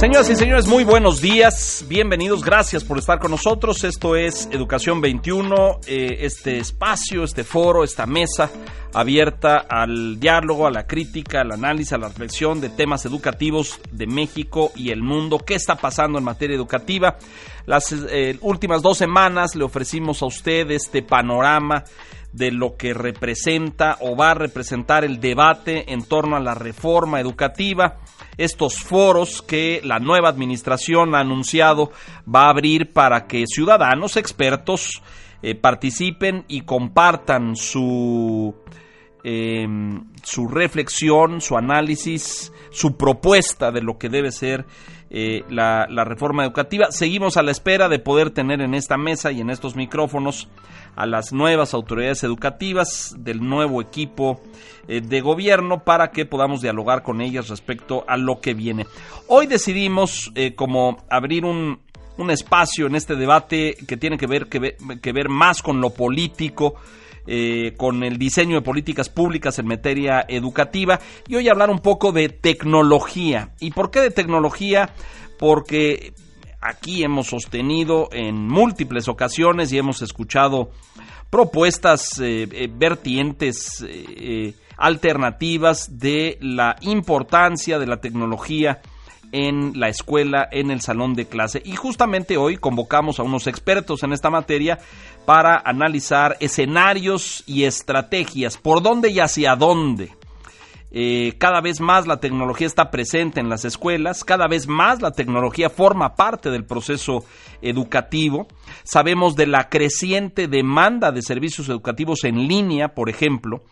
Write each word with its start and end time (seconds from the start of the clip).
Señoras 0.00 0.30
y 0.30 0.36
señores, 0.36 0.66
muy 0.66 0.82
buenos 0.82 1.20
días, 1.20 1.84
bienvenidos, 1.86 2.42
gracias 2.42 2.84
por 2.84 2.96
estar 2.96 3.18
con 3.18 3.32
nosotros. 3.32 3.84
Esto 3.84 4.16
es 4.16 4.48
Educación 4.50 5.02
21, 5.02 5.80
eh, 5.86 6.16
este 6.20 6.56
espacio, 6.56 7.22
este 7.22 7.44
foro, 7.44 7.84
esta 7.84 8.06
mesa 8.06 8.50
abierta 8.94 9.58
al 9.58 10.18
diálogo, 10.18 10.66
a 10.66 10.70
la 10.70 10.86
crítica, 10.86 11.42
al 11.42 11.52
análisis, 11.52 11.92
a 11.92 11.98
la 11.98 12.08
reflexión 12.08 12.62
de 12.62 12.70
temas 12.70 13.04
educativos 13.04 13.78
de 13.92 14.06
México 14.06 14.72
y 14.74 14.88
el 14.88 15.02
mundo. 15.02 15.38
¿Qué 15.38 15.54
está 15.54 15.76
pasando 15.76 16.16
en 16.16 16.24
materia 16.24 16.56
educativa? 16.56 17.18
Las 17.66 17.92
eh, 17.92 18.38
últimas 18.40 18.80
dos 18.80 18.96
semanas 18.96 19.54
le 19.54 19.64
ofrecimos 19.64 20.22
a 20.22 20.26
usted 20.26 20.70
este 20.70 21.02
panorama 21.02 21.84
de 22.32 22.50
lo 22.52 22.74
que 22.78 22.94
representa 22.94 23.98
o 24.00 24.16
va 24.16 24.30
a 24.30 24.34
representar 24.34 25.04
el 25.04 25.20
debate 25.20 25.92
en 25.92 26.04
torno 26.04 26.36
a 26.36 26.40
la 26.40 26.54
reforma 26.54 27.20
educativa 27.20 27.98
estos 28.36 28.78
foros 28.78 29.42
que 29.42 29.80
la 29.84 29.98
nueva 29.98 30.28
administración 30.28 31.14
ha 31.14 31.20
anunciado 31.20 31.92
va 32.32 32.46
a 32.46 32.50
abrir 32.50 32.92
para 32.92 33.26
que 33.26 33.44
ciudadanos 33.46 34.16
expertos 34.16 35.02
eh, 35.42 35.54
participen 35.54 36.44
y 36.48 36.62
compartan 36.62 37.56
su, 37.56 38.54
em, 39.24 40.04
su 40.22 40.48
reflexión, 40.48 41.40
su 41.40 41.56
análisis, 41.56 42.52
su 42.70 42.96
propuesta 42.96 43.72
de 43.72 43.80
lo 43.80 43.96
que 43.96 44.10
debe 44.10 44.32
ser 44.32 44.66
eh, 45.08 45.42
la, 45.48 45.86
la, 45.88 46.04
reforma 46.04 46.44
educativa. 46.44 46.92
Seguimos 46.92 47.36
a 47.36 47.42
la 47.42 47.50
espera 47.50 47.88
de 47.88 47.98
poder 47.98 48.30
tener 48.30 48.60
en 48.60 48.74
esta 48.74 48.96
mesa 48.96 49.32
y 49.32 49.40
en 49.40 49.50
estos 49.50 49.76
micrófonos 49.76 50.48
a 51.00 51.06
las 51.06 51.32
nuevas 51.32 51.72
autoridades 51.72 52.22
educativas 52.24 53.14
del 53.16 53.40
nuevo 53.40 53.80
equipo 53.80 54.42
eh, 54.86 55.00
de 55.00 55.22
gobierno 55.22 55.82
para 55.82 56.10
que 56.10 56.26
podamos 56.26 56.60
dialogar 56.60 57.02
con 57.02 57.22
ellas 57.22 57.48
respecto 57.48 58.04
a 58.06 58.18
lo 58.18 58.42
que 58.42 58.52
viene. 58.52 58.86
Hoy 59.26 59.46
decidimos 59.46 60.30
eh, 60.34 60.54
como 60.54 60.98
abrir 61.08 61.46
un, 61.46 61.80
un, 62.18 62.30
espacio 62.30 62.86
en 62.86 62.96
este 62.96 63.16
debate 63.16 63.78
que 63.88 63.96
tiene 63.96 64.18
que 64.18 64.26
ver, 64.26 64.48
que, 64.48 65.12
ver 65.12 65.30
más 65.30 65.62
con 65.62 65.80
lo 65.80 65.88
político, 65.88 66.74
eh, 67.26 67.72
con 67.78 68.02
el 68.02 68.18
diseño 68.18 68.56
de 68.56 68.62
políticas 68.62 69.08
públicas 69.08 69.58
en 69.58 69.68
materia 69.68 70.26
educativa 70.28 71.00
y 71.26 71.34
hoy 71.34 71.48
hablar 71.48 71.70
un 71.70 71.78
poco 71.78 72.12
de 72.12 72.28
tecnología. 72.28 73.54
¿Y 73.58 73.70
por 73.70 73.90
qué 73.90 74.00
de 74.00 74.10
tecnología? 74.10 74.90
Porque 75.38 76.12
aquí 76.60 77.02
hemos 77.02 77.28
sostenido 77.28 78.08
en 78.12 78.48
múltiples 78.48 79.08
ocasiones 79.08 79.72
y 79.72 79.78
hemos 79.78 80.02
escuchado 80.02 80.70
propuestas 81.30 82.18
eh, 82.20 82.48
eh, 82.50 82.68
vertientes 82.72 83.84
eh, 83.86 84.54
alternativas 84.76 85.98
de 85.98 86.38
la 86.40 86.76
importancia 86.80 87.78
de 87.78 87.86
la 87.86 88.00
tecnología 88.00 88.80
en 89.32 89.78
la 89.78 89.88
escuela, 89.88 90.48
en 90.50 90.72
el 90.72 90.80
salón 90.80 91.14
de 91.14 91.26
clase. 91.26 91.62
Y 91.64 91.76
justamente 91.76 92.36
hoy 92.36 92.56
convocamos 92.56 93.20
a 93.20 93.22
unos 93.22 93.46
expertos 93.46 94.02
en 94.02 94.12
esta 94.12 94.28
materia 94.28 94.80
para 95.24 95.56
analizar 95.64 96.36
escenarios 96.40 97.44
y 97.46 97.62
estrategias, 97.62 98.56
por 98.56 98.82
dónde 98.82 99.10
y 99.10 99.20
hacia 99.20 99.54
dónde 99.54 100.10
eh, 100.90 101.34
cada 101.38 101.60
vez 101.60 101.80
más 101.80 102.06
la 102.06 102.18
tecnología 102.18 102.66
está 102.66 102.90
presente 102.90 103.40
en 103.40 103.48
las 103.48 103.64
escuelas, 103.64 104.24
cada 104.24 104.48
vez 104.48 104.66
más 104.66 105.00
la 105.00 105.12
tecnología 105.12 105.70
forma 105.70 106.14
parte 106.14 106.50
del 106.50 106.64
proceso 106.64 107.24
educativo. 107.62 108.48
Sabemos 108.82 109.36
de 109.36 109.46
la 109.46 109.68
creciente 109.68 110.48
demanda 110.48 111.12
de 111.12 111.22
servicios 111.22 111.68
educativos 111.68 112.24
en 112.24 112.48
línea, 112.48 112.94
por 112.94 113.08
ejemplo, 113.08 113.62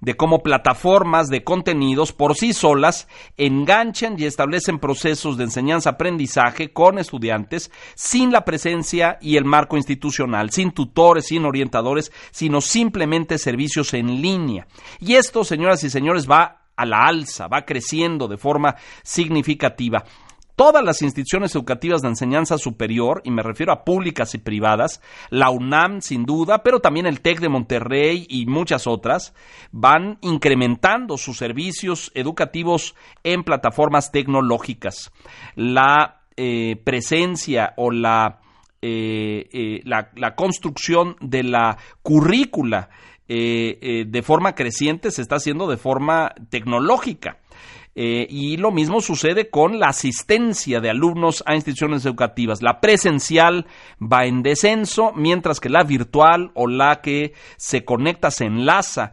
de 0.00 0.16
cómo 0.16 0.42
plataformas 0.42 1.28
de 1.28 1.44
contenidos 1.44 2.12
por 2.12 2.34
sí 2.34 2.52
solas 2.52 3.06
enganchan 3.36 4.18
y 4.18 4.24
establecen 4.24 4.78
procesos 4.78 5.36
de 5.36 5.44
enseñanza-aprendizaje 5.44 6.72
con 6.72 6.98
estudiantes 6.98 7.70
sin 7.94 8.32
la 8.32 8.44
presencia 8.44 9.18
y 9.20 9.36
el 9.36 9.44
marco 9.44 9.76
institucional, 9.76 10.50
sin 10.50 10.72
tutores, 10.72 11.26
sin 11.26 11.44
orientadores, 11.44 12.12
sino 12.30 12.60
simplemente 12.60 13.38
servicios 13.38 13.92
en 13.94 14.22
línea. 14.22 14.66
Y 15.00 15.14
esto, 15.14 15.44
señoras 15.44 15.84
y 15.84 15.90
señores, 15.90 16.28
va 16.30 16.59
a 16.80 16.86
la 16.86 17.06
alza, 17.06 17.46
va 17.46 17.64
creciendo 17.64 18.26
de 18.26 18.38
forma 18.38 18.76
significativa. 19.02 20.04
Todas 20.56 20.84
las 20.84 21.00
instituciones 21.00 21.54
educativas 21.54 22.02
de 22.02 22.08
enseñanza 22.08 22.58
superior, 22.58 23.22
y 23.24 23.30
me 23.30 23.42
refiero 23.42 23.72
a 23.72 23.82
públicas 23.82 24.34
y 24.34 24.38
privadas, 24.38 25.00
la 25.30 25.48
UNAM 25.48 26.02
sin 26.02 26.24
duda, 26.24 26.62
pero 26.62 26.80
también 26.80 27.06
el 27.06 27.22
TEC 27.22 27.40
de 27.40 27.48
Monterrey 27.48 28.26
y 28.28 28.44
muchas 28.44 28.86
otras, 28.86 29.34
van 29.72 30.18
incrementando 30.20 31.16
sus 31.16 31.38
servicios 31.38 32.12
educativos 32.14 32.94
en 33.24 33.42
plataformas 33.42 34.12
tecnológicas. 34.12 35.10
La 35.56 36.20
eh, 36.36 36.76
presencia 36.84 37.72
o 37.78 37.90
la, 37.90 38.40
eh, 38.82 39.48
eh, 39.52 39.80
la, 39.84 40.10
la 40.14 40.34
construcción 40.34 41.16
de 41.20 41.42
la 41.42 41.78
currícula 42.02 42.90
eh, 43.32 43.78
eh, 43.80 44.04
de 44.08 44.22
forma 44.22 44.56
creciente 44.56 45.12
se 45.12 45.22
está 45.22 45.36
haciendo 45.36 45.68
de 45.68 45.76
forma 45.76 46.34
tecnológica. 46.48 47.38
Eh, 47.94 48.26
y 48.28 48.56
lo 48.56 48.72
mismo 48.72 49.00
sucede 49.00 49.50
con 49.50 49.78
la 49.78 49.86
asistencia 49.86 50.80
de 50.80 50.90
alumnos 50.90 51.44
a 51.46 51.54
instituciones 51.54 52.04
educativas. 52.04 52.60
La 52.60 52.80
presencial 52.80 53.68
va 54.00 54.24
en 54.24 54.42
descenso, 54.42 55.12
mientras 55.14 55.60
que 55.60 55.68
la 55.68 55.84
virtual 55.84 56.50
o 56.54 56.66
la 56.66 57.02
que 57.02 57.34
se 57.56 57.84
conecta, 57.84 58.32
se 58.32 58.46
enlaza 58.46 59.12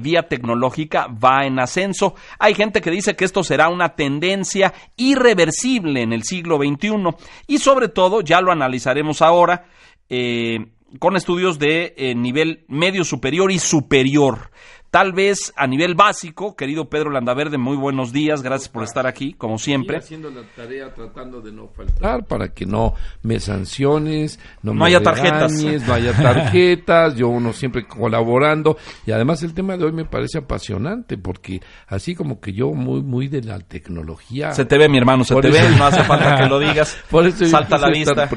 vía 0.00 0.28
tecnológica 0.28 1.08
va 1.08 1.44
en 1.44 1.58
ascenso. 1.58 2.14
Hay 2.38 2.54
gente 2.54 2.80
que 2.80 2.92
dice 2.92 3.16
que 3.16 3.24
esto 3.24 3.42
será 3.42 3.68
una 3.68 3.96
tendencia 3.96 4.72
irreversible 4.96 6.02
en 6.02 6.12
el 6.12 6.22
siglo 6.22 6.56
XXI 6.58 7.16
y 7.48 7.58
sobre 7.58 7.88
todo, 7.88 8.20
ya 8.20 8.40
lo 8.40 8.52
analizaremos 8.52 9.22
ahora, 9.22 9.66
con 10.98 11.16
estudios 11.16 11.58
de 11.58 11.94
eh, 11.96 12.14
nivel 12.14 12.64
medio 12.68 13.04
superior 13.04 13.50
y 13.50 13.58
superior. 13.58 14.50
Tal 14.92 15.14
vez 15.14 15.54
a 15.56 15.66
nivel 15.66 15.94
básico, 15.94 16.54
querido 16.54 16.90
Pedro 16.90 17.08
Landaverde, 17.08 17.56
muy 17.56 17.78
buenos 17.78 18.12
días, 18.12 18.42
gracias 18.42 18.68
por 18.68 18.82
estar 18.82 19.06
aquí, 19.06 19.32
como 19.32 19.56
siempre. 19.56 19.96
haciendo 19.96 20.28
la 20.28 20.42
tarea 20.54 20.92
tratando 20.92 21.40
de 21.40 21.50
no 21.50 21.68
faltar 21.68 22.26
para 22.26 22.48
que 22.48 22.66
no 22.66 22.92
me 23.22 23.40
sanciones, 23.40 24.38
no, 24.60 24.74
no 24.74 24.84
haya 24.84 25.02
tarjetas. 25.02 25.50
No 25.86 25.94
haya 25.94 26.12
tarjetas, 26.12 27.14
yo 27.16 27.28
uno 27.28 27.54
siempre 27.54 27.86
colaborando. 27.86 28.76
Y 29.06 29.12
además 29.12 29.42
el 29.42 29.54
tema 29.54 29.78
de 29.78 29.86
hoy 29.86 29.92
me 29.92 30.04
parece 30.04 30.36
apasionante 30.36 31.16
porque 31.16 31.62
así 31.86 32.14
como 32.14 32.38
que 32.38 32.52
yo 32.52 32.72
muy, 32.72 33.00
muy 33.00 33.28
de 33.28 33.40
la 33.40 33.60
tecnología. 33.60 34.52
Se 34.52 34.66
te 34.66 34.76
ve, 34.76 34.90
mi 34.90 34.98
hermano, 34.98 35.24
se 35.24 35.34
te 35.36 35.48
ve, 35.48 35.70
no 35.78 35.86
hace 35.86 36.04
falta 36.04 36.36
que 36.36 36.50
lo 36.50 36.58
digas. 36.58 36.98
Por 37.10 37.26
eso 37.26 37.46
Salta 37.46 37.78
la 37.78 37.88
vista. 37.88 38.28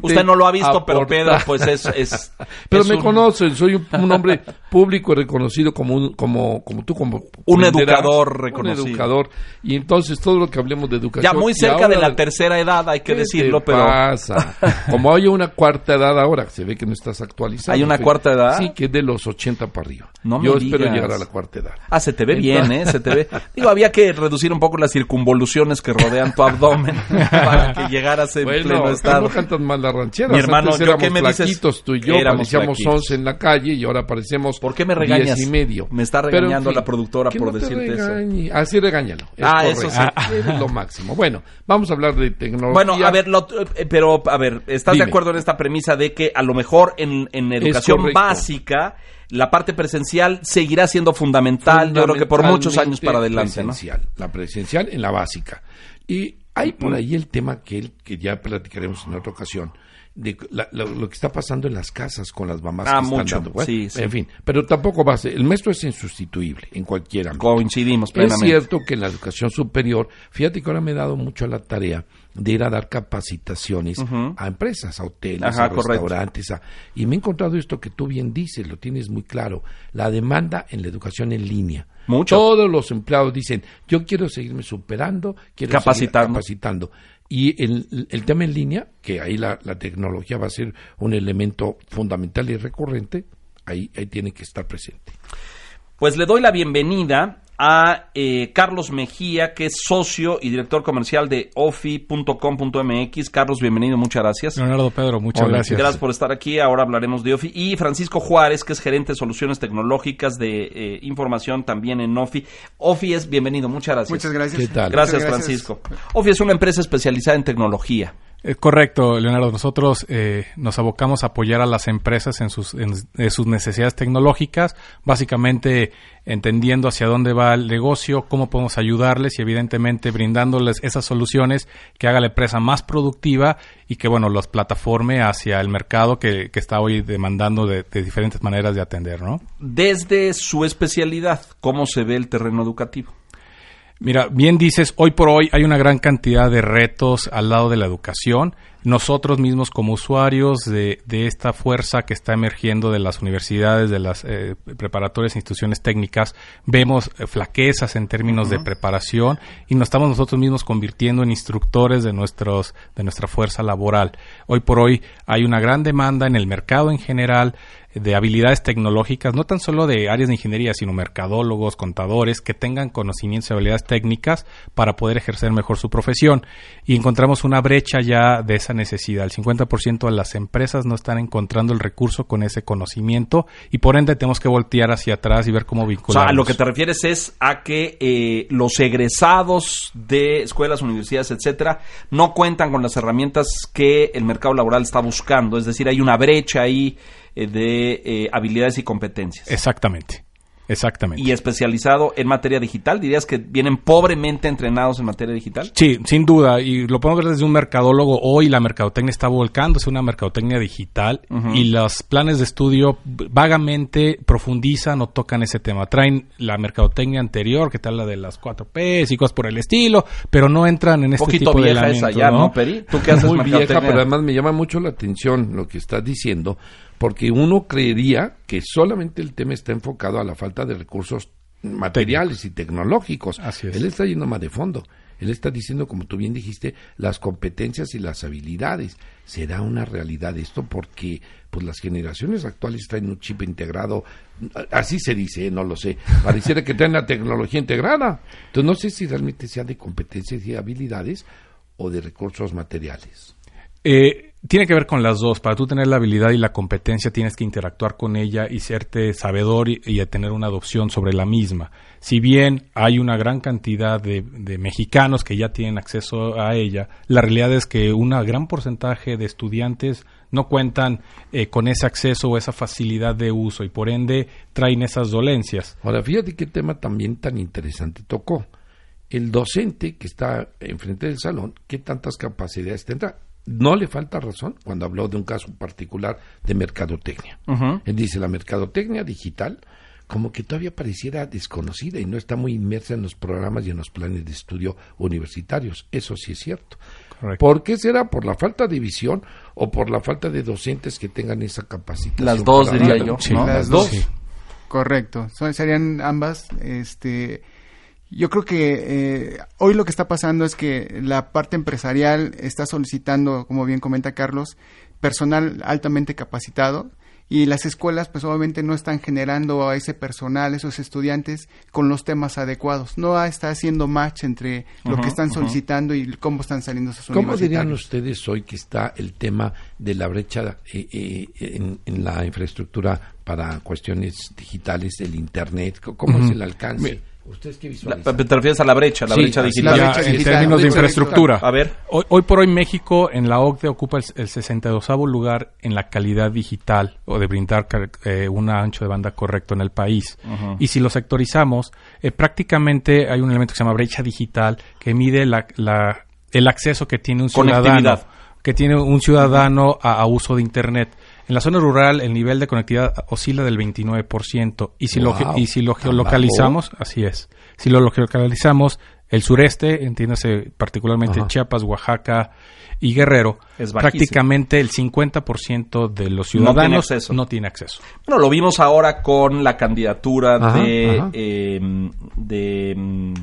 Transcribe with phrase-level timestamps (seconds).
[0.00, 1.86] Usted no lo ha visto, pero Pedro, pues es.
[1.86, 2.32] es
[2.68, 7.24] pero me conocen, soy un hombre público y reconocido como un como, como tú, como
[7.46, 8.84] un educador reconocido.
[8.84, 9.30] Un educador.
[9.62, 11.32] Y entonces todo lo que hablemos de educación.
[11.32, 13.84] Ya muy cerca de la tercera edad, hay que decirlo, pero.
[13.84, 14.56] pasa?
[14.90, 17.74] como hay una cuarta edad ahora, se ve que no estás actualizado.
[17.74, 18.58] ¿Hay una cuarta edad?
[18.58, 20.10] Sí, que es de los 80 para arriba.
[20.42, 21.74] Yo espero llegar a la cuarta edad.
[21.90, 22.86] Ah, se te ve bien, ¿eh?
[22.86, 23.28] Se te ve.
[23.54, 26.96] Digo, había que reducir un poco las circunvoluciones que rodean tu abdomen
[27.30, 29.22] para que llegaras en pleno estado.
[29.22, 30.28] no cantas mal la ranchera.
[30.28, 31.60] Mi hermano, ¿yo qué me dices?
[31.84, 35.40] tú y yo, parecíamos 11 en la calle y ahora parecemos ¿Por qué me regañas?
[35.40, 35.88] y medio.
[35.94, 38.54] Me está regañando la productora por no decirte eso.
[38.54, 39.26] Así regáñalo.
[39.40, 40.00] ah, eso sí.
[40.32, 41.14] Es lo máximo.
[41.14, 42.72] Bueno, vamos a hablar de tecnología.
[42.72, 43.26] Bueno, a ver,
[43.76, 46.94] eh, pero a ver, ¿estás de acuerdo en esta premisa de que a lo mejor
[46.96, 48.96] en, en educación básica
[49.30, 54.02] la parte presencial seguirá siendo fundamental, yo creo que por muchos años para adelante, presencial,
[54.16, 55.62] La presencial en la básica.
[56.06, 59.72] Y hay por ahí el tema que, que ya platicaremos en otra ocasión,
[60.14, 63.04] de la- lo, lo que está pasando en las casas con las mamás Ah, que
[63.04, 63.64] están mucho, dando.
[63.64, 64.02] Sí, sí.
[64.02, 65.32] En fin, pero tampoco va a ser.
[65.32, 67.46] El maestro es insustituible en cualquier ámbito.
[67.48, 68.46] Coincidimos Es plenamente.
[68.46, 71.58] cierto que en la educación superior, fíjate que ahora me he dado mucho a la
[71.58, 73.98] tarea de ir a dar capacitaciones
[74.36, 76.60] a empresas, a hoteles, Ajá, a restaurantes, a-
[76.94, 79.62] y me he encontrado esto que tú bien dices, lo tienes muy claro,
[79.92, 81.86] la demanda en la educación en línea.
[82.06, 82.36] Mucho.
[82.36, 86.90] Todos los empleados dicen, yo quiero seguirme superando, quiero seguir Capacitando.
[87.28, 91.14] Y el, el tema en línea, que ahí la, la tecnología va a ser un
[91.14, 93.24] elemento fundamental y recurrente,
[93.66, 95.12] ahí, ahí tiene que estar presente.
[95.98, 101.28] Pues le doy la bienvenida a eh, Carlos Mejía, que es socio y director comercial
[101.28, 103.30] de ofi.com.mx.
[103.30, 104.56] Carlos, bienvenido, muchas gracias.
[104.56, 105.78] Leonardo Pedro, muchas Hola, gracias.
[105.78, 106.58] Gracias por estar aquí.
[106.58, 107.52] Ahora hablaremos de OFI.
[107.54, 112.44] Y Francisco Juárez, que es gerente de soluciones tecnológicas de eh, información también en OFI.
[112.78, 114.10] OFI es bienvenido, muchas gracias.
[114.10, 114.60] Muchas gracias.
[114.60, 114.90] ¿Qué tal?
[114.90, 115.80] Gracias, Muchas Francisco.
[116.14, 118.14] OFI es una empresa especializada en tecnología.
[118.46, 119.50] Eh, correcto, Leonardo.
[119.50, 122.94] Nosotros eh, nos abocamos a apoyar a las empresas en sus, en,
[123.30, 125.92] sus necesidades tecnológicas, básicamente
[126.26, 131.68] entendiendo hacia dónde va el negocio, cómo podemos ayudarles y evidentemente brindándoles esas soluciones
[131.98, 133.56] que haga la empresa más productiva
[133.88, 138.02] y que, bueno, los plataforme hacia el mercado que, que está hoy demandando de, de
[138.02, 139.40] diferentes maneras de atender, ¿no?
[139.58, 143.10] Desde su especialidad, ¿cómo se ve el terreno educativo?
[144.00, 147.76] Mira, bien dices, hoy por hoy hay una gran cantidad de retos al lado de
[147.76, 148.56] la educación.
[148.82, 153.98] Nosotros mismos como usuarios de, de esta fuerza que está emergiendo de las universidades, de
[153.98, 156.34] las eh, preparatorias e instituciones técnicas,
[156.66, 159.38] vemos eh, flaquezas en términos de preparación
[159.68, 164.12] y nos estamos nosotros mismos convirtiendo en instructores de, nuestros, de nuestra fuerza laboral.
[164.46, 167.54] Hoy por hoy hay una gran demanda en el mercado en general
[167.94, 172.90] de habilidades tecnológicas, no tan solo de áreas de ingeniería, sino mercadólogos, contadores, que tengan
[172.90, 176.46] conocimientos y habilidades técnicas para poder ejercer mejor su profesión.
[176.84, 179.24] Y encontramos una brecha ya de esa necesidad.
[179.24, 183.96] El 50% de las empresas no están encontrando el recurso con ese conocimiento y por
[183.96, 186.64] ende tenemos que voltear hacia atrás y ver cómo O sea, a lo que te
[186.64, 191.80] refieres es a que eh, los egresados de escuelas, universidades, etcétera,
[192.10, 195.58] no cuentan con las herramientas que el mercado laboral está buscando.
[195.58, 196.96] Es decir, hay una brecha ahí
[197.34, 199.50] de eh, habilidades y competencias.
[199.50, 200.24] Exactamente.
[200.66, 201.22] Exactamente.
[201.22, 205.70] Y especializado en materia digital, dirías que vienen pobremente entrenados en materia digital.
[205.74, 206.60] Sí, sin duda.
[206.60, 208.18] Y lo podemos ver desde un mercadólogo.
[208.22, 211.20] Hoy la mercadotecnia está volcándose una mercadotecnia digital
[211.52, 215.86] y los planes de estudio vagamente profundizan o tocan ese tema.
[215.86, 220.06] Traen la mercadotecnia anterior, que tal la de las 4P y cosas por el estilo,
[220.30, 222.38] pero no entran en este poquito tipo de vieja esa ya, ¿no?
[222.38, 222.84] ¿no, Peri?
[222.90, 226.02] ¿Tú qué haces Muy vieja, pero además me llama mucho la atención lo que estás
[226.02, 226.56] diciendo,
[227.04, 231.28] porque uno creería que solamente el tema está enfocado a la falta de recursos
[231.60, 233.38] materiales y tecnológicos.
[233.40, 233.76] Así es.
[233.76, 234.82] Él está yendo más de fondo.
[235.18, 238.96] Él está diciendo, como tú bien dijiste, las competencias y las habilidades.
[239.26, 240.62] ¿Será una realidad esto?
[240.62, 241.20] Porque
[241.50, 244.02] pues las generaciones actuales traen un chip integrado,
[244.70, 245.98] así se dice, no lo sé.
[246.24, 248.22] Pareciera que traen la tecnología integrada.
[248.46, 251.26] Entonces no sé si realmente sea de competencias y habilidades
[251.76, 253.34] o de recursos materiales.
[253.86, 255.40] Eh, tiene que ver con las dos.
[255.40, 259.12] Para tú tener la habilidad y la competencia tienes que interactuar con ella y serte
[259.14, 261.70] sabedor y, tener una adopción sobre la misma.
[262.00, 266.88] Si bien hay una gran cantidad de, de mexicanos que ya tienen acceso a ella,
[267.06, 271.00] la realidad es que un gran porcentaje de estudiantes no cuentan
[271.32, 275.78] eh, con ese acceso o esa facilidad de uso y por ende traen esas dolencias.
[275.82, 278.46] Ahora, fíjate qué tema también tan interesante tocó.
[279.08, 283.18] El docente que está enfrente del salón, ¿qué tantas capacidades tendrá?
[283.46, 287.38] No le falta razón cuando habló de un caso particular de mercadotecnia.
[287.84, 289.60] Él dice, la mercadotecnia digital
[290.06, 293.78] como que todavía pareciera desconocida y no está muy inmersa en los programas y en
[293.78, 295.86] los planes de estudio universitarios.
[295.90, 296.76] Eso sí es cierto.
[297.20, 297.44] Correcto.
[297.44, 298.10] ¿Por qué será?
[298.10, 299.22] ¿Por la falta de visión
[299.54, 302.18] o por la falta de docentes que tengan esa capacidad?
[302.18, 303.16] Las dos, diría yo.
[303.46, 303.86] Las dos.
[303.88, 304.04] Sí.
[304.68, 305.28] Correcto.
[305.30, 306.48] Serían ambas.
[306.60, 307.42] Este,
[308.10, 312.66] yo creo que eh, hoy lo que está pasando es que la parte empresarial está
[312.66, 314.56] solicitando, como bien comenta Carlos,
[315.00, 316.90] personal altamente capacitado
[317.28, 322.04] y las escuelas pues obviamente no están generando a ese personal, esos estudiantes con los
[322.04, 322.98] temas adecuados.
[322.98, 327.36] No está haciendo match entre lo que están solicitando y cómo están saliendo sus ¿Cómo
[327.36, 332.24] dirían ustedes hoy que está el tema de la brecha eh, eh, en, en la
[332.24, 335.80] infraestructura para cuestiones digitales, el Internet?
[335.80, 337.00] ¿Cómo es el alcance?
[337.26, 338.16] ¿Ustedes qué La- visualizan?
[338.16, 339.64] ¿Te refieres a la brecha, la Sí, brecha digital?
[339.64, 341.38] la Ya, brecha en términos de infraestructura.
[341.42, 345.52] A ver, Hoy, hoy por hoy México en la OCDE ocupa el, el 62 lugar
[345.62, 347.66] en la calidad digital o de brindar
[348.04, 350.18] eh, un ancho de banda correcto en el país.
[350.58, 354.92] Y si lo sectorizamos, eh, prácticamente hay un elemento que se llama brecha digital que
[354.94, 357.98] mide la, la- el acceso que tiene un ciudadano.
[358.42, 360.90] Que tiene un ciudadano a, a uso de Internet.
[361.28, 365.38] En la zona rural el nivel de conectividad oscila del 29% y si lo, Wow,
[365.38, 368.78] y si lo geolocalizamos, así es, si lo geolocalizamos,
[369.08, 371.28] el sureste, entiéndase particularmente Ajá.
[371.28, 372.32] Chiapas, Oaxaca
[372.80, 377.80] y Guerrero, Es prácticamente el 50% de los No tiene ciudadanos no tiene acceso.
[378.06, 381.10] Bueno, lo vimos ahora con la candidatura Ajá, de, ajá.
[381.12, 381.60] eh,
[382.16, 383.14] de mm,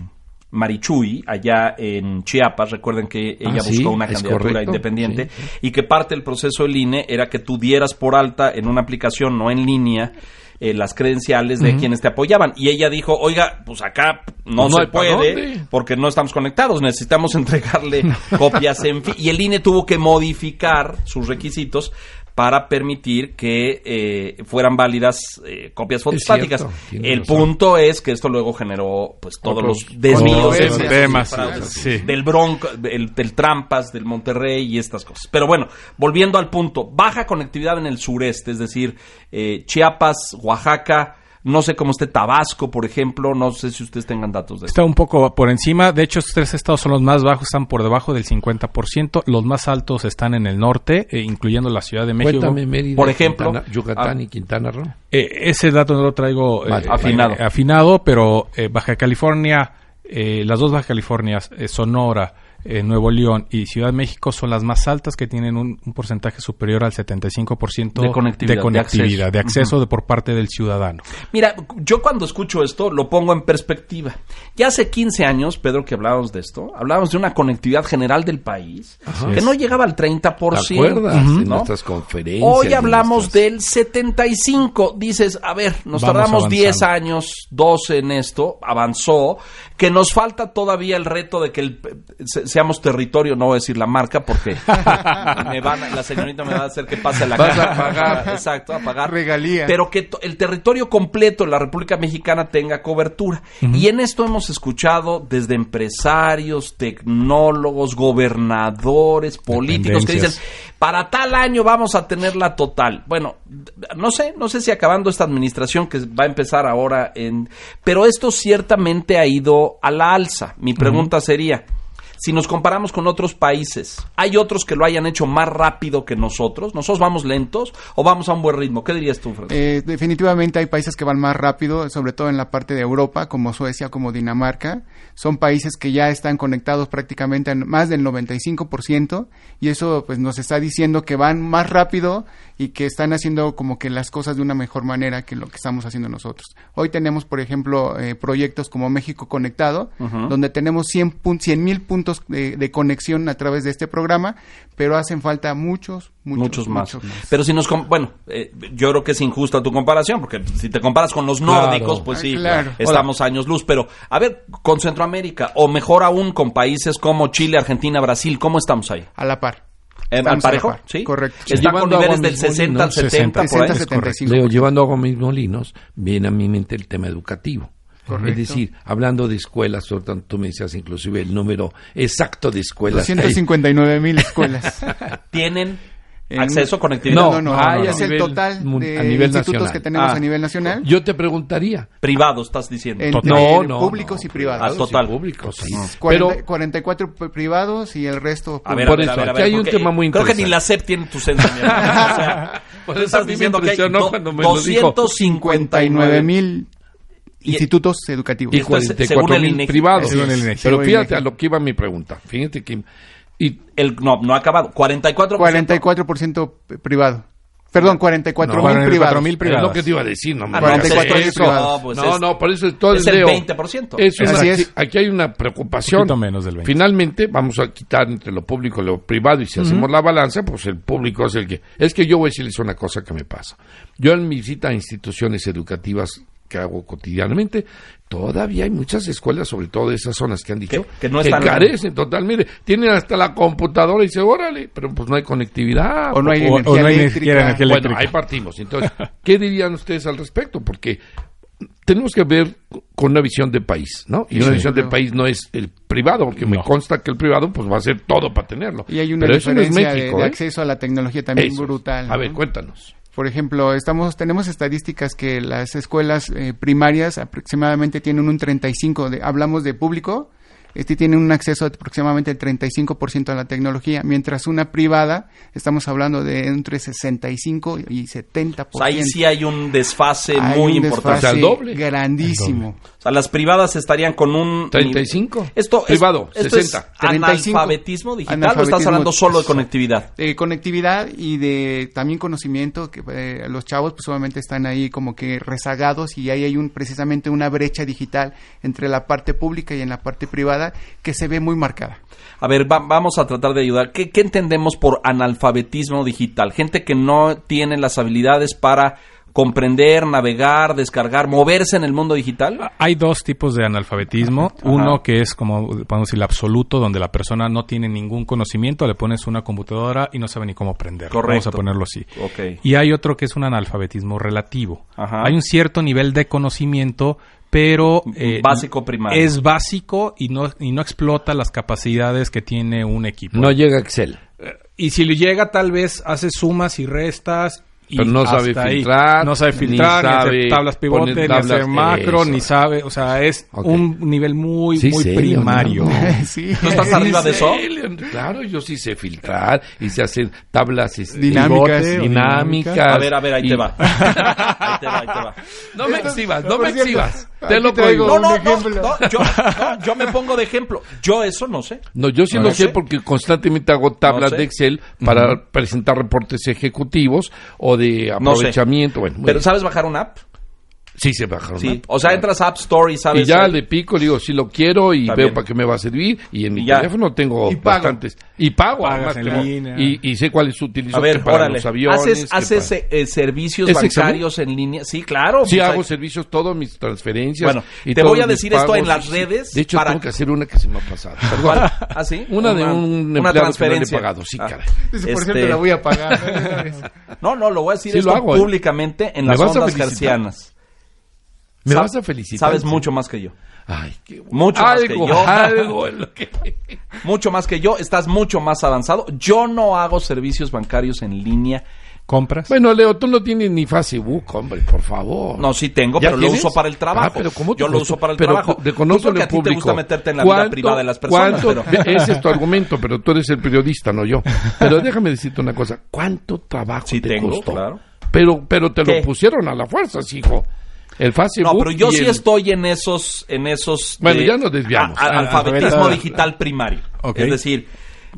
[0.52, 2.72] Marichuy allá en Chiapas.
[2.72, 4.62] Recuerden que ella Ah, sí, buscó una candidatura correcto.
[4.72, 8.52] independiente Sí, y que parte del proceso del INE era que tú dieras por alta
[8.54, 10.12] en una aplicación, no en línea,
[10.60, 12.54] eh, las credenciales de quienes te apoyaban.
[12.56, 17.34] Y ella dijo, oiga, pues acá no, no se puede porque no estamos conectados, necesitamos
[17.36, 18.04] entregarle
[18.38, 21.92] copias en fi- Y el INE tuvo que modificar sus requisitos
[22.36, 26.66] para permitir que eh, fueran válidas eh, copias fotostáticas.
[26.90, 27.38] cierto, El razón.
[27.38, 31.36] punto es que esto luego generó pues todos Otros los desvíos Temas,
[31.70, 31.98] sí.
[32.00, 35.28] del Bronco, del, del Trampas, del Monterrey y estas cosas.
[35.30, 38.96] Pero bueno, volviendo al punto, baja conectividad en el sureste, es decir,
[39.32, 44.32] eh, Chiapas, Oaxaca, no sé cómo esté Tabasco, por ejemplo, no sé si ustedes tengan
[44.32, 44.72] datos de eso.
[44.72, 45.92] Está un poco por encima.
[45.92, 49.24] De hecho, estos tres estados son los más bajos, están por debajo del 50%.
[49.26, 52.40] Los más altos están en el norte, eh, incluyendo la Ciudad de México.
[52.40, 54.84] Cuéntame, Mérida, Por ejemplo, Quintana- Yucatán ah, y Quintana Roo.
[55.12, 56.88] Eh, ese dato no lo traigo eh, Vale.
[56.90, 57.34] Afinado.
[57.34, 62.34] eh, afinado, pero eh, Baja California, eh, las dos Baja Californias, eh, Sonora,
[62.64, 65.94] eh, Nuevo León y Ciudad de México son las más altas que tienen un, un
[65.94, 69.80] porcentaje superior al 75% De conectividad, de, conectividad, de de acceso.
[69.80, 71.04] de por parte del ciudadano.
[71.34, 74.16] Mira, yo cuando escucho esto lo pongo en perspectiva.
[74.56, 78.40] Ya hace 15 años, Pedro, que hablábamos de esto, hablábamos de una conectividad general del
[78.40, 79.00] país
[79.32, 79.44] que es.
[79.44, 80.68] no llegaba al 30%.
[80.68, 81.16] ¿Te acuerdas?
[81.16, 81.56] En ¿no?
[81.56, 82.44] nuestras conferencias.
[82.52, 84.96] Hoy hablamos nuestras- del 75.
[84.98, 86.96] Dices, a ver, nos Vamos tardamos 10 avanzando.
[87.16, 89.38] años, 12 en esto, avanzó,
[89.82, 91.82] que nos falta todavía el reto de que el-
[92.24, 94.52] se- seamos territorio, no voy a decir la marca porque
[95.50, 98.28] me van la señorita me va a hacer que pase la Vas a pagar.
[98.30, 99.10] Exacto, a pagar.
[99.10, 99.66] Regalía.
[99.66, 103.42] Pero que el territorio completo de la República Mexicana tenga cobertura.
[103.62, 110.32] Y en esto hemos escuchado desde empresarios, tecnólogos, gobernadores, políticos que dicen,
[110.78, 113.04] para tal año vamos a tener la total.
[113.08, 113.38] Bueno,
[113.96, 117.50] no sé, no sé si acabando esta administración que va a empezar ahora en...
[117.84, 120.56] Pero esto ciertamente ha ido a la alza.
[120.58, 121.66] Mi pregunta sería...
[122.24, 126.16] Si nos comparamos con otros países, ¿hay otros que lo hayan hecho más rápido que
[126.16, 126.76] nosotros?
[126.76, 128.84] ¿Nosotros vamos lentos o vamos a un buen ritmo?
[128.84, 129.60] ¿Qué dirías tú, Francisco?
[129.60, 133.28] Eh, definitivamente hay países que van más rápido, sobre todo en la parte de Europa,
[133.28, 134.84] como Suecia, como Dinamarca.
[135.16, 139.28] Son países que ya están conectados prácticamente a más del 95%
[139.60, 142.28] y eso pues nos está diciendo que van más rápido
[142.62, 145.56] y que están haciendo como que las cosas de una mejor manera que lo que
[145.56, 146.46] estamos haciendo nosotros.
[146.76, 151.16] Hoy tenemos, por ejemplo, eh, proyectos como México Conectado, donde tenemos 100
[151.64, 154.36] mil puntos de, de conexión a través de este programa,
[154.76, 157.26] pero hacen falta muchos, muchos, muchos, más.
[157.30, 157.68] Pero si nos...
[157.68, 161.26] com- Bueno, eh, yo creo que es injusta tu comparación, porque si te comparas con
[161.26, 161.66] los Claro.
[161.68, 162.72] nórdicos, pues Ah, sí, claro.
[162.78, 163.64] estamos años luz.
[163.64, 168.60] Pero, a ver, con Centroamérica, o mejor aún con países como Chile, Argentina, Brasil, ¿cómo
[168.60, 169.04] estamos ahí?
[169.16, 169.71] A la par.
[170.12, 170.70] ¿Eh, ¿Al parejo?
[170.70, 170.84] par.
[170.86, 171.04] Sí.
[171.04, 171.38] Correcto.
[171.50, 172.92] Está con Llevando niveles agua del mismo, 60 al ¿no?
[172.92, 173.68] 70, por ahí.
[173.70, 174.34] 60, Es 75.
[174.34, 177.72] Leo, llevando agua a mis molinos, viene a mi mente el tema educativo.
[178.06, 178.32] Correcto.
[178.42, 182.60] Es decir, hablando de escuelas, sobre todo, tú me decías inclusive el número exacto de
[182.60, 183.06] escuelas.
[183.06, 183.18] que hay.
[183.20, 184.84] 259 mil escuelas.
[185.32, 185.80] ¿Tienen En-
[186.40, 187.22] acceso, conectividad?
[187.22, 187.60] No, no, no.
[187.60, 189.72] hay a es el nivel total de a nivel institutos nacional.
[189.74, 190.16] que tenemos Ah.
[190.16, 190.84] a nivel nacional.
[190.84, 191.90] Yo te preguntaría.
[192.00, 193.04] Privado, estás diciendo.
[193.04, 194.72] Entre No, no, públicos no, y privados.
[194.74, 195.08] Ah, total.
[195.08, 195.74] públicos, sí.
[196.00, 199.16] 40 Pero 44 p- privados y el resto A ver, Por a ver, eso, a
[199.16, 200.50] ver, a aquí ver, hay un tema muy Creo que ni interesante.
[200.50, 201.48] la SEP tiene tu censo.
[201.48, 204.92] O sea, Por eso estás diciendo que hay do- cuando me lo dijo.
[204.96, 206.68] 259 mil
[207.44, 208.54] Y- institutos educativos.
[208.54, 210.10] y esto es 44 según el mil privados.
[210.10, 210.62] Según el INEGI.
[210.64, 212.20] Pero el fíjate a lo que iba mi pregunta.
[212.26, 212.82] Fíjate que...
[213.44, 214.72] Y El, no, no ha acabado.
[214.72, 215.38] 44%.
[215.80, 217.26] 44% privado.
[217.72, 219.26] Perdón, 44 No, mil 44,000 privados.
[219.26, 219.68] es privados.
[219.70, 221.40] lo que te iba a decir, no me Ah, no, digas 44 mil eso.
[221.40, 221.72] privados.
[221.78, 223.96] No, pues no, es- no, por eso todo es el Leo, 20%.
[223.98, 224.72] Es una- Así aquí, es.
[224.76, 226.12] aquí hay una preocupación.
[226.12, 226.70] Un menos del 20.
[226.72, 230.44] Finalmente, vamos a quitar entre lo público y lo privado, y si hacemos la balanza,
[230.44, 231.62] pues el público es el que...
[231.78, 233.56] Es que yo voy a decirles una cosa que me pasa.
[233.98, 236.22] Yo en mi visita a instituciones educativas
[236.52, 237.66] que hago cotidianamente,
[238.10, 241.22] todavía hay muchas escuelas, sobre todo de esas zonas que han dicho, Que- que no
[241.22, 242.46] están- carecen totalmente.
[242.66, 246.12] Tienen hasta la computadora y dice, órale, pero pues no hay conectividad.
[246.16, 247.56] O no hay O- o energía no hay ni eléctrica.
[247.66, 248.60] Bueno, ahí partimos.
[248.60, 248.92] Entonces,
[249.24, 250.60] ¿qué dirían ustedes al respecto?
[250.60, 251.00] Porque
[251.86, 252.56] tenemos que ver
[252.96, 254.26] con una visión de país, ¿no?
[254.30, 254.54] Y una Sí.
[254.54, 257.76] visión de país no es el privado, porque me consta que el privado pues va
[257.76, 258.86] a hacer todo para tenerlo.
[258.90, 260.28] Y hay una Pero eso no es diferencia de- México, de, ¿eh?
[260.28, 261.68] acceso a la tecnología también Eso es.
[261.68, 262.12] brutal.
[262.12, 262.36] A ver, ¿no?
[262.36, 262.96] cuéntanos.
[263.16, 269.22] Por ejemplo, estamos tenemos estadísticas que las escuelas eh, primarias aproximadamente tienen un 35 de
[269.24, 270.30] hablamos de público
[270.74, 275.88] este tiene un acceso de aproximadamente el 35% a la tecnología, mientras una privada, estamos
[275.88, 278.68] hablando de entre 65 y 70%.
[278.72, 281.18] O sea, ahí sí hay un desfase Hay muy un importante.
[281.18, 281.74] O sea, desfase el doble.
[281.74, 282.76] Grandísimo.
[283.02, 284.70] O sea, las privadas estarían con un...
[284.70, 285.48] 35.
[285.56, 286.78] Esto, Privado, es, esto 60.
[286.78, 287.58] es 35.
[287.58, 290.16] analfabetismo digital o estás Analfabetismo, hablando solo de conectividad.
[290.16, 295.16] de conectividad y de también conocimiento que eh, los chavos pues obviamente están ahí como
[295.16, 299.82] que rezagados y ahí hay un precisamente una brecha digital entre la parte pública y
[299.82, 301.98] en la parte privada que se ve muy marcada.
[302.40, 303.94] A ver, va- vamos a tratar de ayudar.
[303.94, 306.52] ¿Qué, qué entendemos por analfabetismo digital?
[306.52, 309.00] Gente que no tiene las habilidades para
[309.34, 312.72] comprender, navegar, descargar, moverse en el mundo digital.
[312.78, 314.52] Hay dos tipos de analfabetismo.
[314.64, 318.88] Uno que es como, podemos decir, el absoluto, donde la persona no tiene ningún conocimiento,
[318.88, 321.10] le pones una computadora y no sabe ni cómo aprender.
[321.10, 321.50] Vamos Correcto.
[321.50, 322.06] a ponerlo así.
[322.22, 322.60] Ok.
[322.64, 324.86] Y hay otro que es un analfabetismo relativo.
[324.96, 325.24] Ajá.
[325.26, 327.18] Hay un cierto nivel de conocimiento,
[327.50, 328.04] pero...
[328.16, 329.22] eh, Básico primario.
[329.22, 333.38] Es básico y no, y no explota las capacidades que tiene un equipo.
[333.38, 334.20] No llega Excel.
[334.78, 337.64] Y si le llega, tal vez hace sumas y restas.
[337.92, 338.76] Y Pero no sabe ahí.
[338.76, 342.32] filtrar, No sabe filtrar, ni, hacer sabe tablas pivote, poner ni hacer macro, eso.
[342.32, 342.84] ni sabe.
[342.84, 345.84] O sea, es un nivel muy, Sí, muy serio, primario.
[345.86, 346.26] no, no.
[346.26, 346.54] sí.
[346.62, 347.54] ¿Tú estás arriba de eso?
[348.12, 351.86] Claro, yo sí sé filtrar y sé hacer tablas este, Dinámicas.
[352.00, 352.78] dinámicas.
[352.78, 353.76] A ver, a ver, ahí y- te va.
[353.78, 355.36] Ahí te va, ahí te va.
[355.76, 357.28] No me exhibas, no me exhibas.
[357.48, 358.08] Te lo traigo.
[358.08, 360.82] No, no, yo, no, yo me pongo de ejemplo.
[361.02, 361.82] Yo eso no sé.
[361.94, 364.38] No, yo sí No lo sé porque constantemente hago tablas sé.
[364.38, 367.81] de Excel para presentar reportes ejecutivos o de
[368.20, 368.42] No sé.
[368.48, 369.00] aprovechamiento.
[369.00, 369.44] Bueno, Pero bien.
[369.44, 370.18] ¿sabes bajar una app?
[371.02, 371.82] Sí se bajaron.
[371.88, 373.24] O sea, entras a App Store y sabes...
[373.24, 375.78] y ya le pico, digo, si lo quiero y veo para qué me va a
[375.80, 376.20] servir.
[376.32, 378.16] Y en mi Y teléfono tengo Y bastantes.
[378.38, 379.76] Y pago, Pagas además, en tengo- línea.
[379.80, 381.54] Y, y sé cuáles utilizo A ver, que para órale.
[381.56, 382.00] los aviones.
[382.02, 384.08] ¿Haces, que haces para- eh, servicios ¿Es examen?
[384.10, 384.84] bancarios en línea?
[384.86, 385.46] Sí, claro.
[385.46, 387.52] Sí, pues, hago hay- servicios, todos mis transferencias.
[387.52, 390.10] Bueno, y te voy a decir esto en las redes De hecho, para- tengo que
[390.10, 391.16] hacer una que se me ha pasado.
[391.90, 392.26] ¿Ah, sí?
[392.30, 393.98] Una de un una empleado que no le he transferencia.
[393.98, 394.48] pagado, sí, Ah.
[394.48, 394.66] caray.
[394.92, 396.92] Dice, por Este- cierto, la voy a pagar.
[397.22, 398.22] No, no, lo voy a decir esto ¿eh?
[398.22, 400.51] públicamente en ¿Me las ondas gercianas.
[401.66, 402.50] ¿Me Sab- vas a felicitar?
[402.50, 403.32] Sabes mucho más que yo.
[403.68, 404.36] Ay, qué bueno.
[404.38, 405.28] Mucho más que yo.
[405.28, 406.30] algo en lo que...
[407.04, 407.78] Mucho más que yo.
[407.78, 409.06] Estás mucho más avanzado.
[409.18, 411.64] Yo no hago servicios bancarios en línea.
[412.06, 412.50] ¿Compras?
[412.50, 415.40] Bueno, Leo, tú no tienes ni Facebook, hombre, por favor.
[415.40, 416.42] No, sí tengo, ¿Ya pero tienes?
[416.44, 417.08] lo uso para el trabajo.
[417.10, 418.52] Ah, pero ¿cómo te yo lo uso para el Pero trabajo.
[418.54, 419.56] a ti te público.
[419.56, 421.64] gusta meterte en la vida ¿Cuánto- privada de las personas, pero...
[421.86, 424.22] Ese es tu argumento, pero tú eres el periodista, no yo.
[424.60, 425.80] Pero déjame decirte una cosa.
[425.90, 427.54] ¿Cuánto trabajo Sí te tengo, costó?
[427.54, 427.80] claro.
[428.12, 428.98] Pero, pero te ¿Qué?
[428.98, 430.44] lo pusieron a la fuerza, hijo.
[431.02, 433.98] El Facebook No, pero yo sí el- estoy en esos, en esos.
[434.00, 434.98] Bueno, ya nos desviamos.
[435.00, 436.80] a- a- Ah, alfabetismo digital primario.
[437.16, 437.68] Es decir,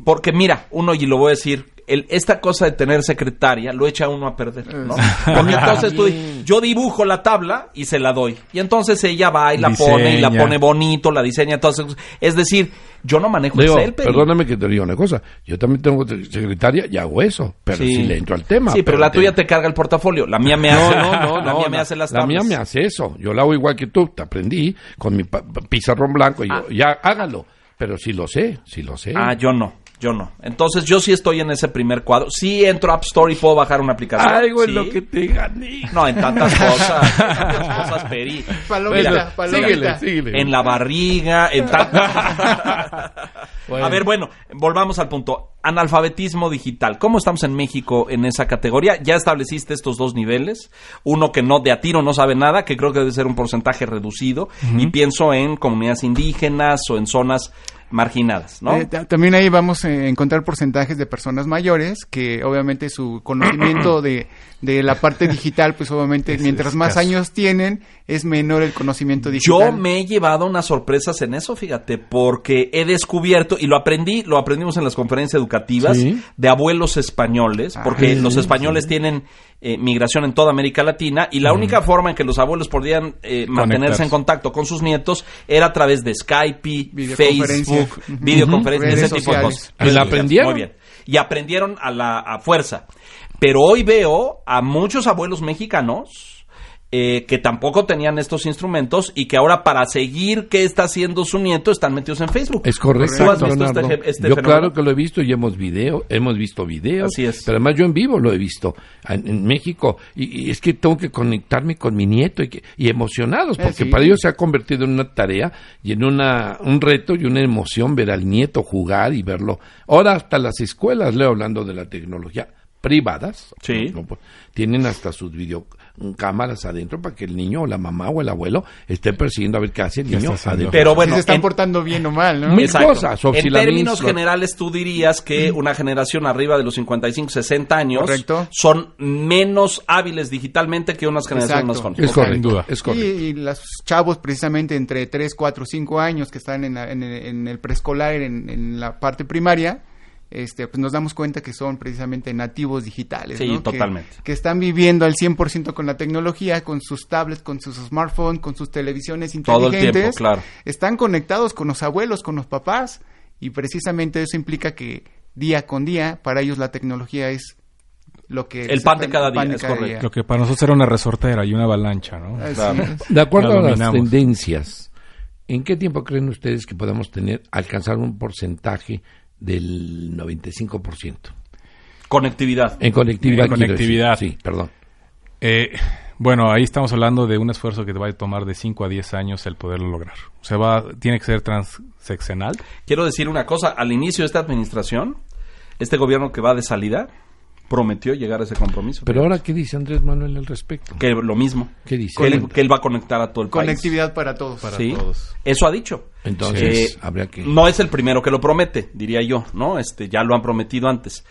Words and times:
porque 0.04 0.32
mira, 0.32 0.66
uno 0.70 0.94
y 0.94 1.06
lo 1.06 1.16
voy 1.16 1.28
a 1.28 1.30
decir, 1.30 1.66
el- 1.86 2.06
esta 2.08 2.40
cosa 2.40 2.64
de 2.66 2.72
tener 2.72 3.02
secretaria 3.02 3.72
lo 3.72 3.86
echa 3.86 4.08
uno 4.08 4.26
a 4.26 4.36
perder, 4.36 4.74
¿no? 4.74 4.94
Porque 5.24 5.52
entonces 5.54 5.94
tú, 5.94 6.06
yo 6.44 6.60
dibujo 6.60 7.04
la 7.04 7.22
tabla 7.22 7.70
y 7.74 7.84
se 7.84 7.98
la 7.98 8.12
doy. 8.12 8.36
Y 8.52 8.58
entonces 8.60 9.02
ella 9.04 9.30
va 9.30 9.54
y 9.54 9.58
la 9.58 9.70
pone 9.70 10.14
y 10.16 10.20
la 10.20 10.30
pone 10.30 10.58
bonito, 10.58 11.10
la 11.10 11.22
diseña. 11.22 11.54
Entonces, 11.54 11.86
es 12.20 12.34
decir, 12.36 12.70
yo 13.02 13.20
no 13.20 13.28
manejo 13.28 13.60
Leo, 13.60 13.74
Excel, 13.76 13.94
Peri. 13.94 14.08
perdóname 14.08 14.46
que 14.46 14.56
te 14.56 14.66
diga 14.66 14.82
una 14.82 14.96
cosa. 14.96 15.22
Yo 15.44 15.58
también 15.58 15.82
tengo 15.82 16.06
secretaria 16.06 16.86
y 16.90 16.96
hago 16.96 17.20
eso, 17.22 17.54
pero 17.64 17.78
Sí. 17.78 17.96
si 17.96 18.02
le 18.04 18.16
entro 18.16 18.34
al 18.34 18.44
tema. 18.44 18.72
Sí, 18.72 18.82
pero 18.82 18.96
la 18.98 19.10
tuya 19.10 19.34
te 19.34 19.44
carga 19.46 19.68
el 19.68 19.74
portafolio. 19.74 20.26
La 20.26 20.38
mía 20.38 20.56
me 20.56 20.70
hace, 20.70 20.96
no, 20.96 21.12
no, 21.20 21.36
la 21.44 21.52
no, 21.52 21.58
mía 21.58 21.68
me 21.68 21.78
hace 21.78 21.96
las 21.96 22.12
La 22.12 22.20
tablas. 22.20 22.44
mía 22.44 22.56
me 22.56 22.62
hace 22.62 22.80
eso. 22.82 23.16
Yo 23.18 23.34
la 23.34 23.42
hago 23.42 23.52
igual 23.54 23.76
que 23.76 23.88
tú. 23.88 24.08
Te 24.14 24.22
aprendí 24.22 24.74
con 24.98 25.14
mi 25.16 25.24
pizarrón 25.68 26.12
blanco. 26.12 26.44
Y 26.44 26.48
yo, 26.48 26.68
ya, 26.70 26.98
hágalo. 27.02 27.44
Pero 27.76 27.98
sí 27.98 28.12
lo 28.12 28.26
sé, 28.28 28.60
sí 28.64 28.82
lo 28.82 28.96
sé. 28.96 29.12
Ah, 29.16 29.34
yo 29.34 29.52
no, 29.52 29.72
yo 30.04 30.12
no. 30.12 30.32
Entonces 30.42 30.84
yo 30.84 31.00
sí 31.00 31.12
estoy 31.12 31.40
en 31.40 31.50
ese 31.50 31.68
primer 31.68 32.04
cuadro. 32.04 32.28
Sí 32.30 32.64
entro 32.64 32.92
a 32.92 32.96
App 32.96 33.04
Store 33.04 33.32
y 33.32 33.36
puedo 33.36 33.54
bajar 33.54 33.80
una 33.80 33.94
aplicación. 33.94 34.32
Algo 34.32 34.62
Sí. 34.64 34.68
en 34.68 34.74
lo 34.74 34.90
que 34.90 35.00
te 35.02 35.26
gané. 35.28 35.82
No, 35.92 36.06
en 36.06 36.14
tantas 36.16 36.54
cosas. 36.58 37.20
en 37.20 37.26
tantas 37.48 37.88
cosas, 37.90 38.04
Peri. 38.10 38.44
Palomita, 38.68 39.10
Mira, 39.10 39.30
palomita. 39.34 39.66
síguele, 39.66 39.98
síguele. 39.98 40.40
En 40.42 40.50
la 40.50 40.62
barriga, 40.62 41.48
en 41.52 41.66
tantas... 41.66 42.10
Bueno. 43.66 43.86
A 43.86 43.88
ver, 43.88 44.04
bueno, 44.04 44.28
volvamos 44.52 44.98
al 44.98 45.08
punto. 45.08 45.53
Analfabetismo 45.64 46.50
digital. 46.50 46.98
¿Cómo 46.98 47.18
estamos 47.18 47.42
en 47.42 47.54
México 47.54 48.06
en 48.10 48.24
esa 48.26 48.46
categoría? 48.46 49.02
Ya 49.02 49.14
estableciste 49.16 49.74
estos 49.74 49.96
dos 49.96 50.14
niveles. 50.14 50.70
Uno 51.04 51.32
que 51.32 51.42
no 51.42 51.60
de 51.60 51.72
a 51.72 51.80
tiro 51.80 52.02
no 52.02 52.12
sabe 52.12 52.34
nada, 52.36 52.64
que 52.64 52.76
creo 52.76 52.92
que 52.92 53.00
debe 53.00 53.12
ser 53.12 53.26
un 53.26 53.34
porcentaje 53.34 53.86
reducido. 53.86 54.48
Y 54.76 54.86
pienso 54.88 55.32
en 55.32 55.56
comunidades 55.56 56.04
indígenas 56.04 56.80
o 56.90 56.96
en 56.98 57.06
zonas 57.06 57.50
marginadas, 57.90 58.60
¿no? 58.62 58.76
Eh, 58.76 58.86
ta- 58.86 59.04
también 59.04 59.34
ahí 59.34 59.48
vamos 59.48 59.84
a 59.84 59.92
encontrar 60.06 60.42
porcentajes 60.42 60.98
de 60.98 61.06
personas 61.06 61.46
mayores 61.46 62.04
que 62.10 62.42
obviamente 62.42 62.88
su 62.90 63.20
conocimiento 63.22 64.02
de, 64.02 64.26
de 64.64 64.82
la 64.82 64.94
parte 65.00 65.28
digital, 65.28 65.74
pues 65.74 65.90
obviamente 65.90 66.36
mientras 66.38 66.74
más 66.74 66.96
años 66.96 67.30
tienen, 67.32 67.82
es 68.06 68.24
menor 68.24 68.62
el 68.62 68.72
conocimiento 68.72 69.28
Yo 69.30 69.58
digital. 69.58 69.76
me 69.78 69.98
he 70.00 70.06
llevado 70.06 70.46
unas 70.46 70.66
sorpresas 70.66 71.20
en 71.22 71.34
eso, 71.34 71.54
fíjate, 71.56 71.98
porque 71.98 72.70
he 72.72 72.84
descubierto, 72.84 73.56
y 73.60 73.66
lo 73.66 73.76
aprendí, 73.76 74.22
lo 74.22 74.38
aprendimos 74.38 74.76
en 74.76 74.84
las 74.84 74.94
conferencias 74.94 75.38
educativas 75.38 75.96
Sí. 75.96 76.20
de 76.36 76.48
abuelos 76.48 76.96
españoles, 76.96 77.78
porque 77.84 78.12
Ah, 78.12 78.22
los 78.22 78.34
sí, 78.34 78.40
españoles 78.40 78.86
tienen 78.86 79.24
eh, 79.60 79.78
migración 79.78 80.24
en 80.24 80.34
toda 80.34 80.50
América 80.50 80.82
Latina, 80.82 81.28
y 81.32 81.40
la 81.40 81.52
única 81.54 81.80
forma 81.80 82.10
en 82.10 82.16
que 82.16 82.24
los 82.24 82.38
abuelos 82.38 82.68
podían 82.68 83.14
eh, 83.22 83.46
mantenerse 83.48 84.02
en 84.02 84.10
contacto 84.10 84.52
con 84.52 84.66
sus 84.66 84.82
nietos 84.82 85.24
era 85.48 85.66
a 85.66 85.72
través 85.72 86.04
de 86.04 86.14
Skype. 86.14 86.90
Facebook, 87.16 88.00
videoconferencias, 88.08 88.92
Redes 88.94 89.04
ese 89.04 89.14
tipo 89.14 89.30
de 89.32 89.36
sociales. 89.42 89.72
cosas. 89.78 89.88
¿Y 89.88 89.90
la 89.94 90.02
aprendieron? 90.02 90.50
Muy 90.52 90.54
bien. 90.60 90.72
Y 91.06 91.16
aprendieron 91.18 91.76
a 91.80 91.90
la 91.90 92.18
a 92.20 92.38
fuerza. 92.40 92.86
Pero 93.46 93.60
hoy 93.60 93.82
veo 93.82 94.38
a 94.46 94.62
muchos 94.62 95.06
abuelos 95.06 95.42
mexicanos 95.42 96.30
eh, 96.96 97.24
que 97.26 97.38
tampoco 97.38 97.86
tenían 97.86 98.18
estos 98.20 98.46
instrumentos 98.46 99.10
y 99.16 99.26
que 99.26 99.36
ahora 99.36 99.64
para 99.64 99.84
seguir 99.84 100.46
qué 100.48 100.62
está 100.62 100.84
haciendo 100.84 101.24
su 101.24 101.40
nieto 101.40 101.72
están 101.72 101.92
metidos 101.92 102.20
en 102.20 102.28
Facebook. 102.28 102.62
Es 102.64 102.78
correcto, 102.78 103.16
¿Tú 103.18 103.30
has 103.30 103.42
visto 103.42 103.64
Leonardo. 103.64 103.80
este, 103.90 104.10
este 104.10 104.28
yo 104.28 104.36
fenómeno? 104.36 104.48
claro 104.60 104.72
que 104.72 104.80
lo 104.82 104.90
he 104.92 104.94
visto 104.94 105.20
y 105.20 105.32
hemos 105.32 105.56
video, 105.56 106.04
hemos 106.08 106.38
visto 106.38 106.64
videos. 106.64 107.10
Así 107.12 107.24
es. 107.26 107.42
Pero 107.44 107.56
además 107.56 107.74
yo 107.76 107.84
en 107.84 107.92
vivo 107.94 108.20
lo 108.20 108.32
he 108.32 108.38
visto 108.38 108.76
en, 109.08 109.26
en 109.26 109.44
México 109.44 109.96
y, 110.14 110.46
y 110.46 110.50
es 110.50 110.60
que 110.60 110.72
tengo 110.74 110.96
que 110.96 111.10
conectarme 111.10 111.74
con 111.74 111.96
mi 111.96 112.06
nieto 112.06 112.44
y, 112.44 112.48
que- 112.48 112.62
y 112.76 112.88
emocionados 112.88 113.58
porque 113.58 113.72
sí. 113.72 113.84
para 113.86 114.04
ellos 114.04 114.20
se 114.22 114.28
ha 114.28 114.34
convertido 114.36 114.84
en 114.84 114.92
una 114.92 115.12
tarea 115.12 115.52
y 115.82 115.90
en 115.92 116.04
una 116.04 116.58
un 116.60 116.80
reto 116.80 117.14
y 117.16 117.24
una 117.24 117.40
emoción 117.40 117.96
ver 117.96 118.10
al 118.12 118.24
nieto 118.26 118.62
jugar 118.62 119.12
y 119.14 119.22
verlo. 119.24 119.58
Ahora 119.88 120.12
hasta 120.12 120.38
las 120.38 120.60
escuelas, 120.60 121.14
leo 121.16 121.28
hablando 121.30 121.64
de 121.64 121.74
la 121.74 121.86
tecnología 121.90 122.46
privadas, 122.88 123.54
Sí. 123.62 123.86
no, 123.92 124.02
no, 124.02 124.06
pues, 124.06 124.20
tienen 124.54 124.86
hasta 124.86 125.10
sus 125.12 125.32
video 125.32 125.66
cámaras 126.16 126.64
adentro 126.64 127.00
para 127.00 127.14
que 127.14 127.24
el 127.24 127.36
niño 127.36 127.62
o 127.62 127.66
la 127.66 127.78
mamá 127.78 128.08
o 128.10 128.20
el 128.20 128.28
abuelo 128.28 128.64
esté 128.88 129.12
persiguiendo 129.12 129.58
a 129.58 129.60
ver 129.60 129.70
qué 129.72 129.82
hace 129.82 130.00
el 130.02 130.08
¿Qué 130.10 130.16
niño 130.16 130.34
adentro. 130.44 130.70
Pero 130.72 130.90
si 130.90 130.96
bueno, 130.96 131.14
se 131.14 131.20
están 131.20 131.36
en- 131.36 131.40
portando 131.42 131.82
bien 131.84 132.04
o 132.06 132.10
mal, 132.10 132.40
¿no? 132.40 132.54
Mil 132.54 132.70
cosas, 132.70 133.24
En 133.24 133.34
si 133.42 133.50
términos 133.50 134.00
generales, 134.00 134.56
tú 134.56 134.70
dirías 134.70 135.20
que 135.20 135.50
una 135.52 135.74
generación 135.74 136.26
arriba 136.26 136.56
de 136.58 136.64
los 136.64 136.74
55, 136.74 137.30
60 137.30 137.76
años 137.76 138.02
Correcto. 138.02 138.48
son 138.50 138.92
menos 138.98 139.82
hábiles 139.86 140.30
digitalmente 140.30 140.94
que 140.94 141.06
unas 141.06 141.26
generaciones 141.28 141.62
Exacto. 141.62 141.72
más 141.74 141.80
jóvenes. 141.94 142.10
Es 142.10 142.12
correcto, 142.14 142.34
Sin 142.34 142.42
duda. 142.42 142.64
es 142.68 142.78
Y, 142.78 142.82
correcto. 142.82 143.06
y 143.06 143.32
los 143.34 143.60
chavos 143.84 144.18
precisamente 144.18 144.76
entre 144.76 145.06
3, 145.06 145.34
4, 145.34 145.64
5 145.64 146.00
años 146.00 146.30
que 146.30 146.38
están 146.38 146.64
en, 146.64 146.74
la- 146.74 146.90
en 146.90 147.02
el, 147.02 147.26
en 147.26 147.48
el 147.48 147.58
preescolar, 147.60 148.14
en, 148.14 148.50
en 148.50 148.80
la 148.80 148.98
parte 148.98 149.24
primaria, 149.24 149.82
este, 150.34 150.66
pues 150.66 150.80
nos 150.80 150.92
damos 150.92 151.14
cuenta 151.14 151.40
que 151.40 151.52
son 151.52 151.76
precisamente 151.76 152.34
nativos 152.34 152.84
digitales. 152.84 153.38
Sí, 153.38 153.58
totalmente. 153.62 154.16
Que, 154.24 154.32
están 154.32 154.58
viviendo 154.58 155.04
al 155.04 155.14
100% 155.14 155.72
con 155.74 155.86
la 155.86 155.96
tecnología, 155.96 156.64
con 156.64 156.80
sus 156.82 157.06
tablets, 157.08 157.40
con 157.42 157.60
sus 157.60 157.76
smartphones, 157.76 158.40
con 158.40 158.56
sus 158.56 158.70
televisiones 158.70 159.32
Todo 159.44 159.68
el 159.68 159.74
inteligentes. 159.74 159.92
tiempo, 159.92 160.16
claro. 160.16 160.42
Están 160.64 160.96
conectados 160.96 161.54
con 161.54 161.68
los 161.68 161.84
abuelos, 161.84 162.24
con 162.24 162.34
los 162.34 162.46
papás, 162.46 163.00
y 163.38 163.50
precisamente 163.50 164.22
eso 164.22 164.36
implica 164.36 164.74
que 164.74 165.04
día 165.36 165.66
con 165.66 165.84
día, 165.84 166.18
para 166.20 166.40
ellos 166.40 166.58
la 166.58 166.72
tecnología 166.72 167.30
es 167.30 167.56
lo 168.26 168.48
que... 168.48 168.64
El 168.66 168.80
se 168.80 168.84
pan 168.84 168.98
de 168.98 169.08
cada 169.08 169.30
día, 169.30 169.44
de 169.44 169.54
es 169.54 169.62
cada 169.62 169.76
correcto. 169.76 169.94
día. 169.94 170.02
Lo 170.02 170.10
que 170.10 170.24
para 170.24 170.40
nosotros 170.40 170.62
era 170.64 170.72
una 170.72 170.86
resortera 170.86 171.44
y 171.44 171.54
una 171.54 171.64
avalancha, 171.64 172.18
¿no? 172.18 172.38
De 173.08 173.20
acuerdo 173.20 173.60
a 173.60 173.70
las 173.70 173.92
tendencias, 173.92 174.90
¿en 175.46 175.62
qué 175.62 175.76
tiempo 175.76 176.02
creen 176.02 176.28
ustedes 176.28 176.66
que 176.66 176.74
podamos 176.74 177.12
tener, 177.12 177.42
alcanzar 177.52 177.98
un 177.98 178.18
porcentaje 178.18 179.00
del 179.38 180.16
95%? 180.16 181.16
Conectividad. 182.08 182.76
En 182.80 182.92
conectividad. 182.92 183.44
En 183.44 183.50
conectividad. 183.50 184.10
decir. 184.12 184.32
Sí, 184.32 184.38
perdón. 184.42 184.70
Eh, 185.40 185.70
bueno, 186.18 186.52
ahí 186.52 186.62
estamos 186.62 186.92
hablando 186.92 187.26
de 187.26 187.38
un 187.38 187.50
esfuerzo 187.50 187.84
que 187.84 187.92
te 187.92 187.98
va 187.98 188.08
a 188.08 188.12
tomar 188.12 188.44
de 188.44 188.54
5 188.54 188.84
a 188.84 188.88
10 188.88 189.14
años 189.14 189.46
el 189.46 189.56
poderlo 189.56 189.88
lograr. 189.88 190.16
O 190.40 190.44
sea, 190.44 190.56
va, 190.56 190.84
tiene 190.98 191.18
que 191.18 191.24
ser 191.24 191.42
transeccional. 191.42 192.56
Quiero 192.86 193.04
decir 193.04 193.28
una 193.28 193.44
cosa, 193.44 193.70
al 193.70 193.90
inicio 193.90 194.22
de 194.22 194.26
esta 194.26 194.38
administración, 194.38 195.18
este 195.78 195.96
gobierno 195.96 196.30
que 196.30 196.40
va 196.40 196.54
de 196.54 196.62
salida 196.62 197.08
prometió 197.74 198.14
llegar 198.14 198.40
a 198.40 198.44
ese 198.44 198.54
compromiso. 198.54 199.02
Pero 199.04 199.22
ahora, 199.22 199.40
¿qué 199.42 199.52
dice 199.52 199.76
Andrés 199.76 200.02
Manuel 200.02 200.36
al 200.36 200.46
respecto? 200.46 200.94
que 200.98 201.10
lo 201.10 201.34
mismo. 201.34 201.68
¿Qué 201.84 201.96
dice? 201.96 202.14
Que 202.16 202.26
él, 202.28 202.32
Cuenta. 202.38 202.54
que 202.54 202.60
él 202.60 202.70
va 202.70 202.76
a 202.76 202.80
conectar 202.80 203.20
a 203.20 203.32
todo 203.32 203.44
el 203.44 203.50
país. 203.50 203.66
Conectividad 203.66 204.14
para 204.14 204.34
todos. 204.36 204.60
Sí, 204.76 204.92
todos. 204.96 205.34
Eso 205.44 205.66
ha 205.66 205.72
dicho. 205.72 206.10
Entonces, 206.22 206.94
Eh, 206.94 206.98
habría 207.02 207.26
que... 207.26 207.42
No 207.42 207.66
es 207.68 207.80
el 207.80 207.88
primero 207.88 208.22
que 208.22 208.30
lo 208.30 208.40
promete, 208.40 208.90
diría 208.94 209.20
yo, 209.22 209.44
¿no? 209.52 209.78
Este, 209.78 210.08
ya 210.08 210.22
lo 210.22 210.34
han 210.34 210.42
prometido 210.42 210.88
antes. 210.88 211.24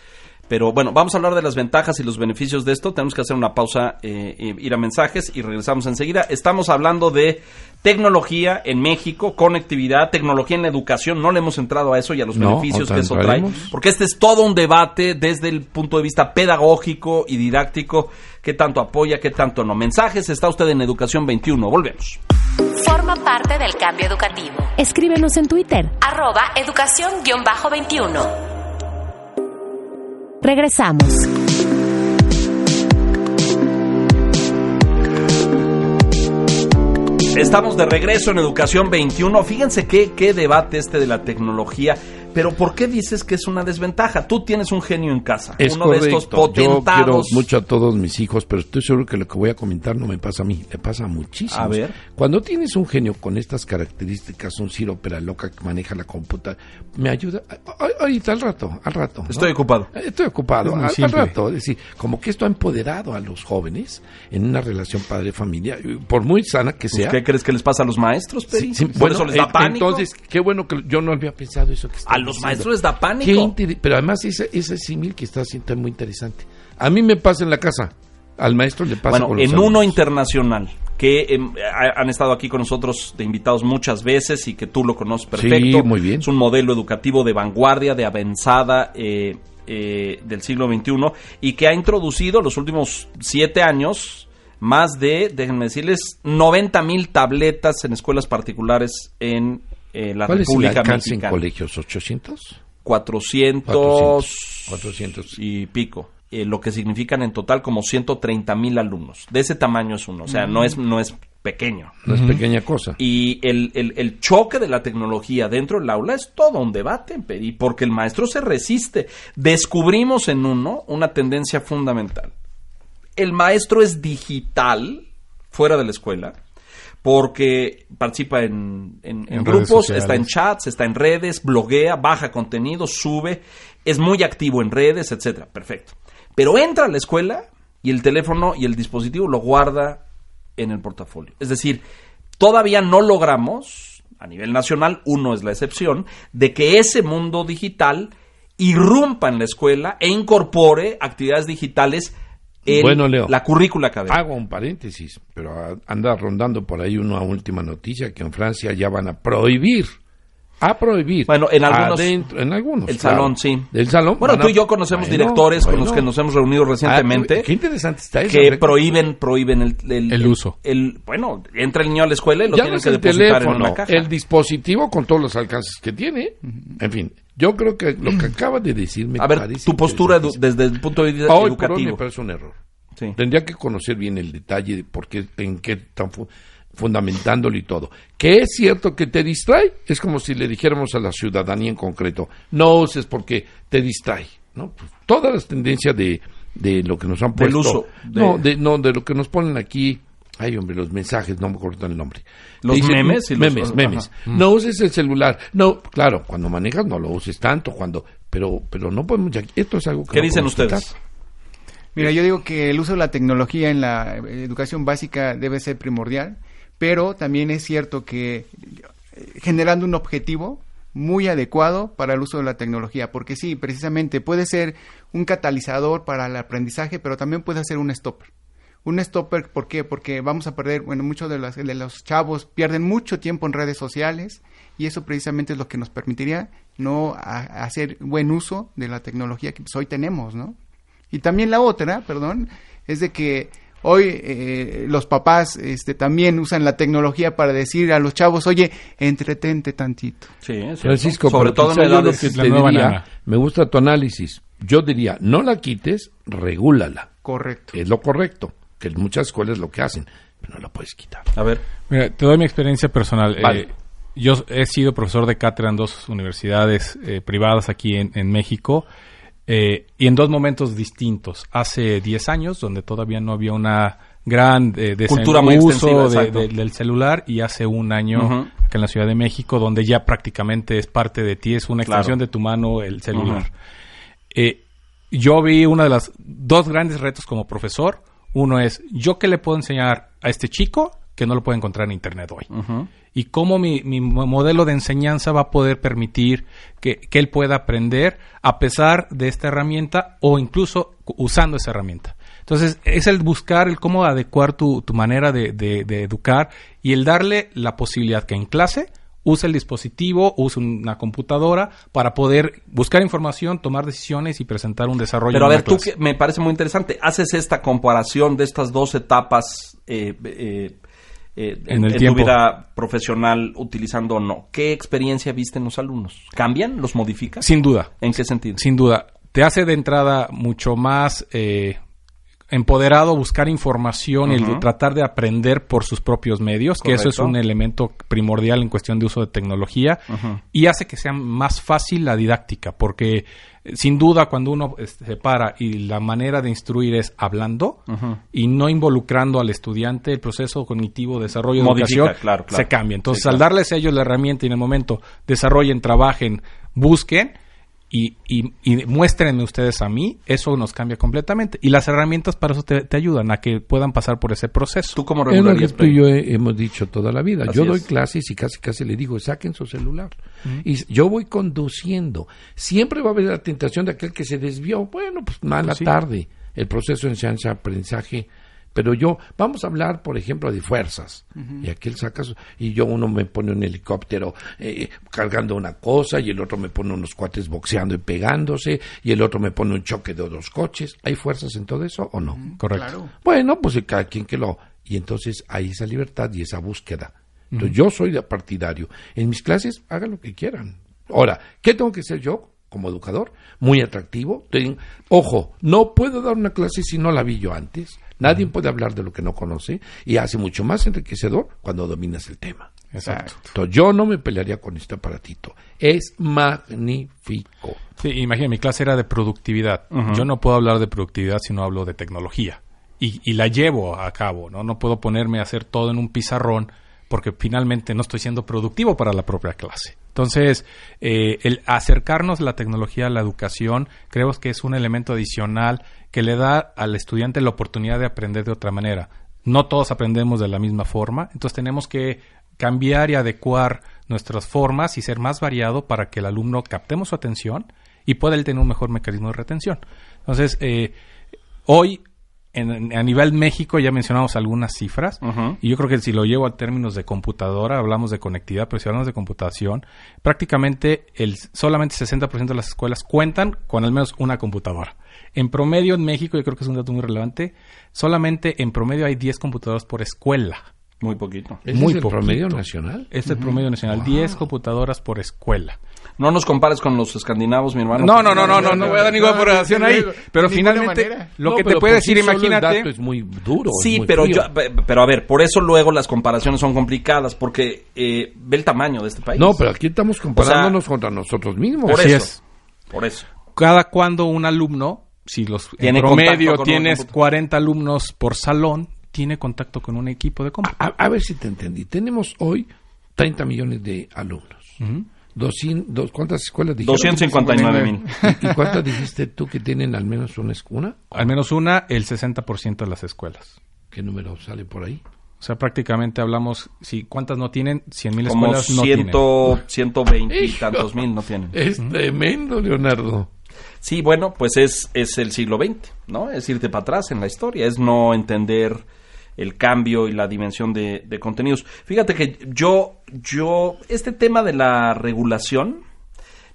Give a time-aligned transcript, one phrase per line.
[0.48, 2.92] Pero bueno, vamos a hablar de las ventajas y los beneficios de esto.
[2.92, 6.22] Tenemos que hacer una pausa, eh, ir a mensajes y regresamos enseguida.
[6.28, 7.42] Estamos hablando de
[7.82, 11.20] tecnología en México, conectividad, tecnología en la educación.
[11.20, 13.42] No le hemos entrado a eso y a los No, beneficios que eso trae.
[13.70, 18.10] Porque este es todo un debate desde el punto de vista pedagógico y didáctico.
[18.42, 19.74] ¿Qué tanto apoya, qué tanto no?
[19.74, 21.70] Mensajes, está usted en Educación 21.
[21.70, 22.20] Volvemos.
[22.84, 24.56] Forma parte del cambio educativo.
[24.76, 25.90] Escríbenos en Twitter.
[26.00, 28.53] Arroba educación-21.
[30.44, 31.08] Regresamos.
[37.34, 39.42] Estamos de regreso en Educación 21.
[39.42, 41.96] Fíjense qué, qué debate este de la tecnología.
[42.34, 44.26] Pero ¿por qué dices que es una desventaja?
[44.26, 45.54] Tú tienes un genio en casa.
[45.58, 47.32] Es uno de estos Yo quiero potentados.
[47.32, 50.06] mucho a todos mis hijos, pero estoy seguro que lo que voy a comentar no
[50.06, 51.64] me pasa a mí, le pasa a muchísimos.
[51.64, 51.94] A ver.
[52.14, 56.60] Cuando tienes un genio con estas características, un Ciro loca que maneja la computadora,
[56.96, 57.42] me ayuda.
[58.00, 59.22] Ahorita, al rato, al rato.
[59.22, 59.30] ¿no?
[59.30, 59.88] Estoy ocupado.
[59.94, 61.48] Eh, Estoy ocupado, al, rato.
[61.48, 66.22] Es decir, como que esto ha empoderado a los jóvenes en una relación padre-familia, por
[66.24, 67.10] muy sana que Pues, sea.
[67.10, 68.68] ¿Qué crees que les pasa a los maestros, Peri?
[68.68, 69.86] Sí, sí, Por bueno, eso les da pánico.
[69.86, 72.82] Entonces, qué bueno que yo no había pensado eso que a estás los maestros les
[72.82, 73.54] da pánico.
[73.80, 76.44] Pero además ese, ese símil que está haciendo es muy interesante.
[76.78, 77.92] A mí me pasa en la casa,
[78.36, 81.38] al maestro le pasa Bueno, con los en uno internacional, que
[81.72, 85.26] ha- han estado aquí con nosotros de invitados muchas veces y que tú lo conoces
[85.28, 85.78] perfecto.
[85.78, 86.20] Sí, muy bien.
[86.20, 90.92] Es un modelo educativo de vanguardia, de avanzada eh, eh, del siglo XXI
[91.40, 94.28] y que ha introducido los últimos siete años
[94.60, 99.62] más de, déjenme decirles, 90 mil tabletas en escuelas particulares en
[99.94, 100.82] eh, la ¿Cuál es el República
[101.14, 101.78] en colegios?
[101.78, 102.38] ¿800?
[102.82, 105.34] 400, 400.
[105.38, 106.10] y pico.
[106.30, 109.26] eh, lo que significan en total como 130 mil alumnos.
[109.30, 111.92] De ese tamaño es uno, o sea, no es, no es pequeño.
[112.06, 112.96] No es pequeña cosa.
[112.98, 117.18] Y el, el- el choque de la tecnología dentro del aula es todo un debate,
[117.20, 119.06] Peri, porque el maestro se resiste.
[119.36, 122.32] Descubrimos en uno una tendencia fundamental.
[123.16, 125.06] El maestro es digital
[125.50, 126.32] fuera de la escuela
[127.04, 130.04] porque participa en, en- grupos, sociales.
[130.04, 133.42] está en chats, está en redes, bloguea, baja contenido, sube,
[133.84, 135.46] es muy activo en redes, etcétera.
[135.52, 135.92] Perfecto.
[136.34, 137.50] Pero entra a la escuela
[137.82, 140.06] y el teléfono y el dispositivo lo guarda
[140.56, 141.34] en el portafolio.
[141.40, 141.82] Es decir,
[142.38, 148.14] todavía no logramos, a nivel nacional, uno es la excepción, de que ese mundo digital
[148.56, 152.16] irrumpa en la escuela e incorpore actividades digitales
[152.66, 153.26] en Bueno, Leo.
[153.28, 154.16] la currícula académica.
[154.18, 158.88] Hago un paréntesis, pero anda rondando por ahí una última noticia que en Francia ya
[158.88, 159.86] van a prohibir,
[160.60, 161.26] a prohibir.
[161.26, 162.88] Bueno, en algunos- adentro- en algunos.
[162.88, 163.16] El claro.
[163.16, 163.60] salón, sí.
[163.72, 164.16] El salón.
[164.18, 167.42] Bueno, tú y yo conocemos Bueno, directores con los que nos hemos reunido recientemente Ah,
[167.44, 168.38] qué interesante está eso.
[168.38, 170.58] que prohíben prohíben el, el, El uso.
[170.62, 172.88] el- bueno, entra el niño a la escuela y lo ya tienen no es que
[172.90, 173.92] el depositar en teléfono, una caja.
[173.92, 176.34] el dispositivo con todos los alcances que tiene.
[176.80, 180.20] En fin, yo creo que lo que acaba de decir me a ver, tu postura
[180.38, 181.90] desde el punto de vista Hoy por hoy educativo.
[181.92, 182.52] me parece un error.
[182.96, 183.12] Sí.
[183.16, 186.28] Tendría que conocer bien el detalle de por qué, en qué están fu-
[186.74, 187.90] fundamentándolo y todo.
[188.16, 191.76] Que es cierto que te distrae, es como si le dijéramos a la ciudadanía en
[191.76, 194.70] concreto, no uses porque te distrae, ¿no?
[194.72, 196.20] Pues, todas las tendencias de,
[196.54, 197.58] de lo que nos han Del puesto.
[197.60, 200.00] uso, de- No, de, no, de lo que nos ponen aquí.
[200.38, 202.24] Ay, hombre, los mensajes, no me acuerdo el nombre.
[202.62, 203.76] Los dicen, memes y los- memes, ajá.
[203.76, 204.10] memes.
[204.26, 205.38] No uses el celular.
[205.52, 209.78] No, claro, cuando manejas no lo uses tanto, cuando, pero, pero no podemos, ya- esto
[209.78, 210.86] es algo que ¿Qué no dicen ustedes?
[210.86, 211.00] quitar.
[211.94, 215.78] Mira, yo digo que el uso de la tecnología en la educación básica debe ser
[215.78, 216.38] primordial,
[216.78, 218.46] pero también es cierto que
[219.12, 220.60] eh, generando un objetivo
[220.92, 224.74] muy adecuado para el uso de la tecnología, porque sí, precisamente puede ser
[225.12, 228.28] un catalizador para el aprendizaje, pero también puede ser un stopper.
[228.84, 229.82] Un stopper, ¿por qué?
[229.82, 233.54] Porque vamos a perder, bueno, muchos de los, de los chavos pierden mucho tiempo en
[233.54, 234.42] redes sociales
[234.76, 239.52] y eso precisamente es lo que nos permitiría no hacer buen uso de la tecnología
[239.52, 240.54] que pues, hoy tenemos, ¿no?
[241.10, 242.48] Y también la otra, perdón,
[242.86, 243.48] es de que
[243.82, 248.70] hoy eh, los papás este, también usan la tecnología para decir a los chavos, oye,
[248.98, 250.26] entretente tantito.
[250.40, 254.42] Sí, Francisco, sobre todo en edades que te diría, me gusta tu análisis.
[254.60, 257.10] Yo diría, no la quites, regúlala.
[257.22, 257.74] Correcto.
[257.76, 258.52] Es lo correcto,
[258.84, 260.06] que en muchas escuelas lo que hacen,
[260.40, 261.22] pero no la puedes quitar.
[261.36, 261.60] A ver.
[261.88, 263.36] Mira, te doy mi experiencia personal.
[263.38, 263.68] Eh,
[264.16, 268.86] yo he sido profesor de cátedra en dos universidades eh, privadas aquí en, México
[269.46, 271.44] eh, y en dos momentos distintos.
[271.50, 277.40] Hace 10 años, donde todavía no había una gran eh, cultura uso del celular y
[277.40, 281.36] hace un año acá en la Ciudad de México, donde ya prácticamente es parte de
[281.36, 283.50] ti, es una extensión de tu mano el celular.
[285.10, 288.02] yo vi uno de los dos grandes retos como profesor.
[288.34, 291.86] Uno es, ¿yo qué le puedo enseñar a este chico que no lo puede encontrar
[291.86, 292.46] en Internet hoy?
[293.14, 296.44] y cómo mi, modelo de enseñanza va a poder permitir
[296.80, 302.16] que, él pueda aprender a pesar de esta herramienta o incluso usando esa herramienta.
[302.40, 306.50] Entonces, es el buscar el cómo adecuar tu, manera de, de, educar
[306.82, 308.90] y el darle la posibilidad que en clase
[309.24, 314.98] use el dispositivo, use una computadora para poder buscar información, tomar decisiones y presentar un
[314.98, 315.34] desarrollo.
[315.34, 318.94] Pero a ver, tú que me parece muy interesante, haces esta comparación de estas dos
[318.94, 320.76] etapas eh, eh,
[321.36, 324.48] eh, en, el tu vida profesional utilizando o no.
[324.52, 326.26] ¿Qué experiencia viste en los alumnos?
[326.32, 326.80] ¿Cambian?
[326.80, 327.42] ¿Los modifica?
[327.42, 327.90] Sin duda.
[328.00, 328.56] ¿En qué sentido?
[328.58, 329.08] Sin duda.
[329.32, 331.78] Te hace de entrada mucho más eh,
[332.54, 337.36] empoderado buscar información y tratar de aprender por sus propios medios, que eso es un
[337.36, 339.98] elemento primordial en cuestión de uso de tecnología,
[340.52, 343.24] y hace que sea más fácil la didáctica, porque
[343.72, 347.82] sin duda cuando uno este, se para y la manera de instruir es hablando
[348.30, 352.10] y no involucrando al estudiante, el proceso cognitivo, desarrollo de educación
[352.48, 352.94] se cambia.
[352.94, 356.42] Entonces, al darles a ellos la herramienta y en el momento desarrollen, trabajen,
[356.74, 357.32] busquen,
[357.96, 361.60] y, y, muéstrenme ustedes a mí, eso nos cambia completamente.
[361.62, 364.94] Y las herramientas para eso te, ayudan a que puedan pasar por ese proceso.
[364.96, 367.44] ¿Tú como Es lo que tú y yo hemos dicho toda la vida.
[367.52, 370.10] yo doy clases y casi casi le digo, saquen su celular.
[370.64, 372.26] Y yo voy conduciendo.
[372.56, 374.86] Siempre va a haber la tentación de aquel que se desvió.
[374.86, 376.26] Bueno, pues mala tarde.
[376.52, 378.26] El proceso de enseñanza-aprendizaje
[378.74, 381.24] pero yo, vamos a hablar, por ejemplo, de fuerzas.
[381.62, 382.22] Y aquel saca,
[382.58, 386.68] y yo uno me pone un helicóptero eh, cargando una cosa, y el otro me
[386.68, 390.50] pone unos cuates boxeando y pegándose, y el otro me pone un choque de dos
[390.50, 390.96] coches.
[391.04, 392.36] ¿Hay fuerzas en todo eso o no?
[392.58, 393.08] Correcto.
[393.22, 394.58] Bueno, pues cada quien que lo...
[394.84, 397.14] Y entonces hay esa libertad y esa búsqueda.
[397.50, 398.88] Entonces yo soy de partidario.
[399.14, 400.80] En mis clases hagan lo que quieran.
[401.08, 402.50] Ahora, ¿qué tengo que ser yo?
[402.74, 404.48] como educador, muy atractivo.
[405.08, 408.00] ojo, no puedo dar una clase si no la vi yo antes.
[408.18, 412.28] Nadie puede hablar de lo que no conoce y hace mucho más enriquecedor cuando dominas
[412.28, 412.70] el tema.
[412.92, 413.66] Exacto.
[413.66, 415.54] yo no me pelearía con este aparatito.
[415.80, 417.76] Es magnífico.
[418.00, 419.86] Sí, imagina, mi clase era de productividad.
[420.14, 422.62] Yo no puedo hablar de productividad si no hablo de tecnología.
[423.00, 424.62] Y, y, la llevo a cabo, ¿no?
[424.62, 426.70] No puedo ponerme a hacer todo en un pizarrón
[427.08, 429.96] porque finalmente no estoy siendo productivo para la propia clase.
[430.08, 430.64] Entonces,
[431.00, 435.82] eh, el acercarnos la tecnología a la educación creo que es un elemento adicional
[436.14, 439.08] que le da al estudiante la oportunidad de aprender de otra manera.
[439.42, 442.20] No todos aprendemos de la misma forma, entonces tenemos que
[442.56, 447.16] cambiar y adecuar nuestras formas y ser más variado para que el alumno captemos su
[447.16, 447.72] atención
[448.06, 449.80] y pueda él tener un mejor mecanismo de retención.
[450.20, 450.94] Entonces, eh,
[451.66, 452.00] hoy
[452.54, 455.18] a nivel México ya mencionamos algunas cifras
[455.60, 458.78] y yo creo que si lo llevo a términos de computadora, hablamos de conectividad, pero
[458.78, 459.84] si hablamos de computación,
[460.22, 464.94] prácticamente el solamente 60% de las escuelas cuentan con al menos una computadora.
[465.34, 467.54] En promedio en México, yo creo que es un dato muy relevante,
[467.92, 470.74] solamente en promedio hay 10 computadoras por escuela.
[471.00, 471.58] Muy poquito.
[471.64, 473.06] ¿Es el promedio nacional?
[473.10, 475.78] Es el promedio nacional, 10 computadoras por escuela.
[476.16, 478.06] No nos compares con los escandinavos, mi hermano.
[478.06, 480.02] No, no, no, no, no, no voy a dar ninguna comparación ahí.
[480.30, 482.66] Pero finalmente, lo que te puede decir, imagínate.
[482.68, 483.70] El dato es muy duro.
[483.82, 484.42] Sí, pero yo,
[484.86, 489.02] pero a ver, por eso luego las comparaciones son complicadas, porque eh, ve el tamaño
[489.02, 489.40] de este país.
[489.40, 491.90] No, pero aquí estamos comparándonos contra nosotros mismos.
[491.90, 492.42] Por eso.
[492.90, 493.26] Por eso.
[493.56, 499.80] Cada cuando un alumno, si los en promedio tienes 40 alumnos por salón, tiene contacto
[499.80, 500.74] con un equipo de compra.
[500.78, 501.84] A, ver si te entendí.
[501.84, 502.66] Tenemos hoy
[503.14, 504.64] 30 millones de alumnos
[505.34, 506.92] 200, ¿Cuántas escuelas dijiste?
[506.92, 508.02] 259 mil.
[508.40, 510.96] ¿Y, ¿Y cuántas dijiste tú que tienen al menos una escuela?
[511.10, 513.60] Al menos una, el 60% de las escuelas.
[513.90, 515.00] ¿Qué número sale por ahí?
[515.38, 517.82] O sea, prácticamente hablamos, si ¿cuántas no tienen?
[517.90, 519.68] 100 mil escuelas no ciento, tienen.
[519.68, 521.50] 120 y tantos mil no tienen.
[521.52, 523.28] Es tremendo, Leonardo.
[523.80, 526.30] Sí, bueno, pues es, es el siglo XX, ¿no?
[526.30, 528.84] Es irte para atrás en la historia, es no entender
[529.36, 531.64] el cambio y la dimensión de, de contenidos.
[531.84, 535.82] Fíjate que yo, yo, este tema de la regulación,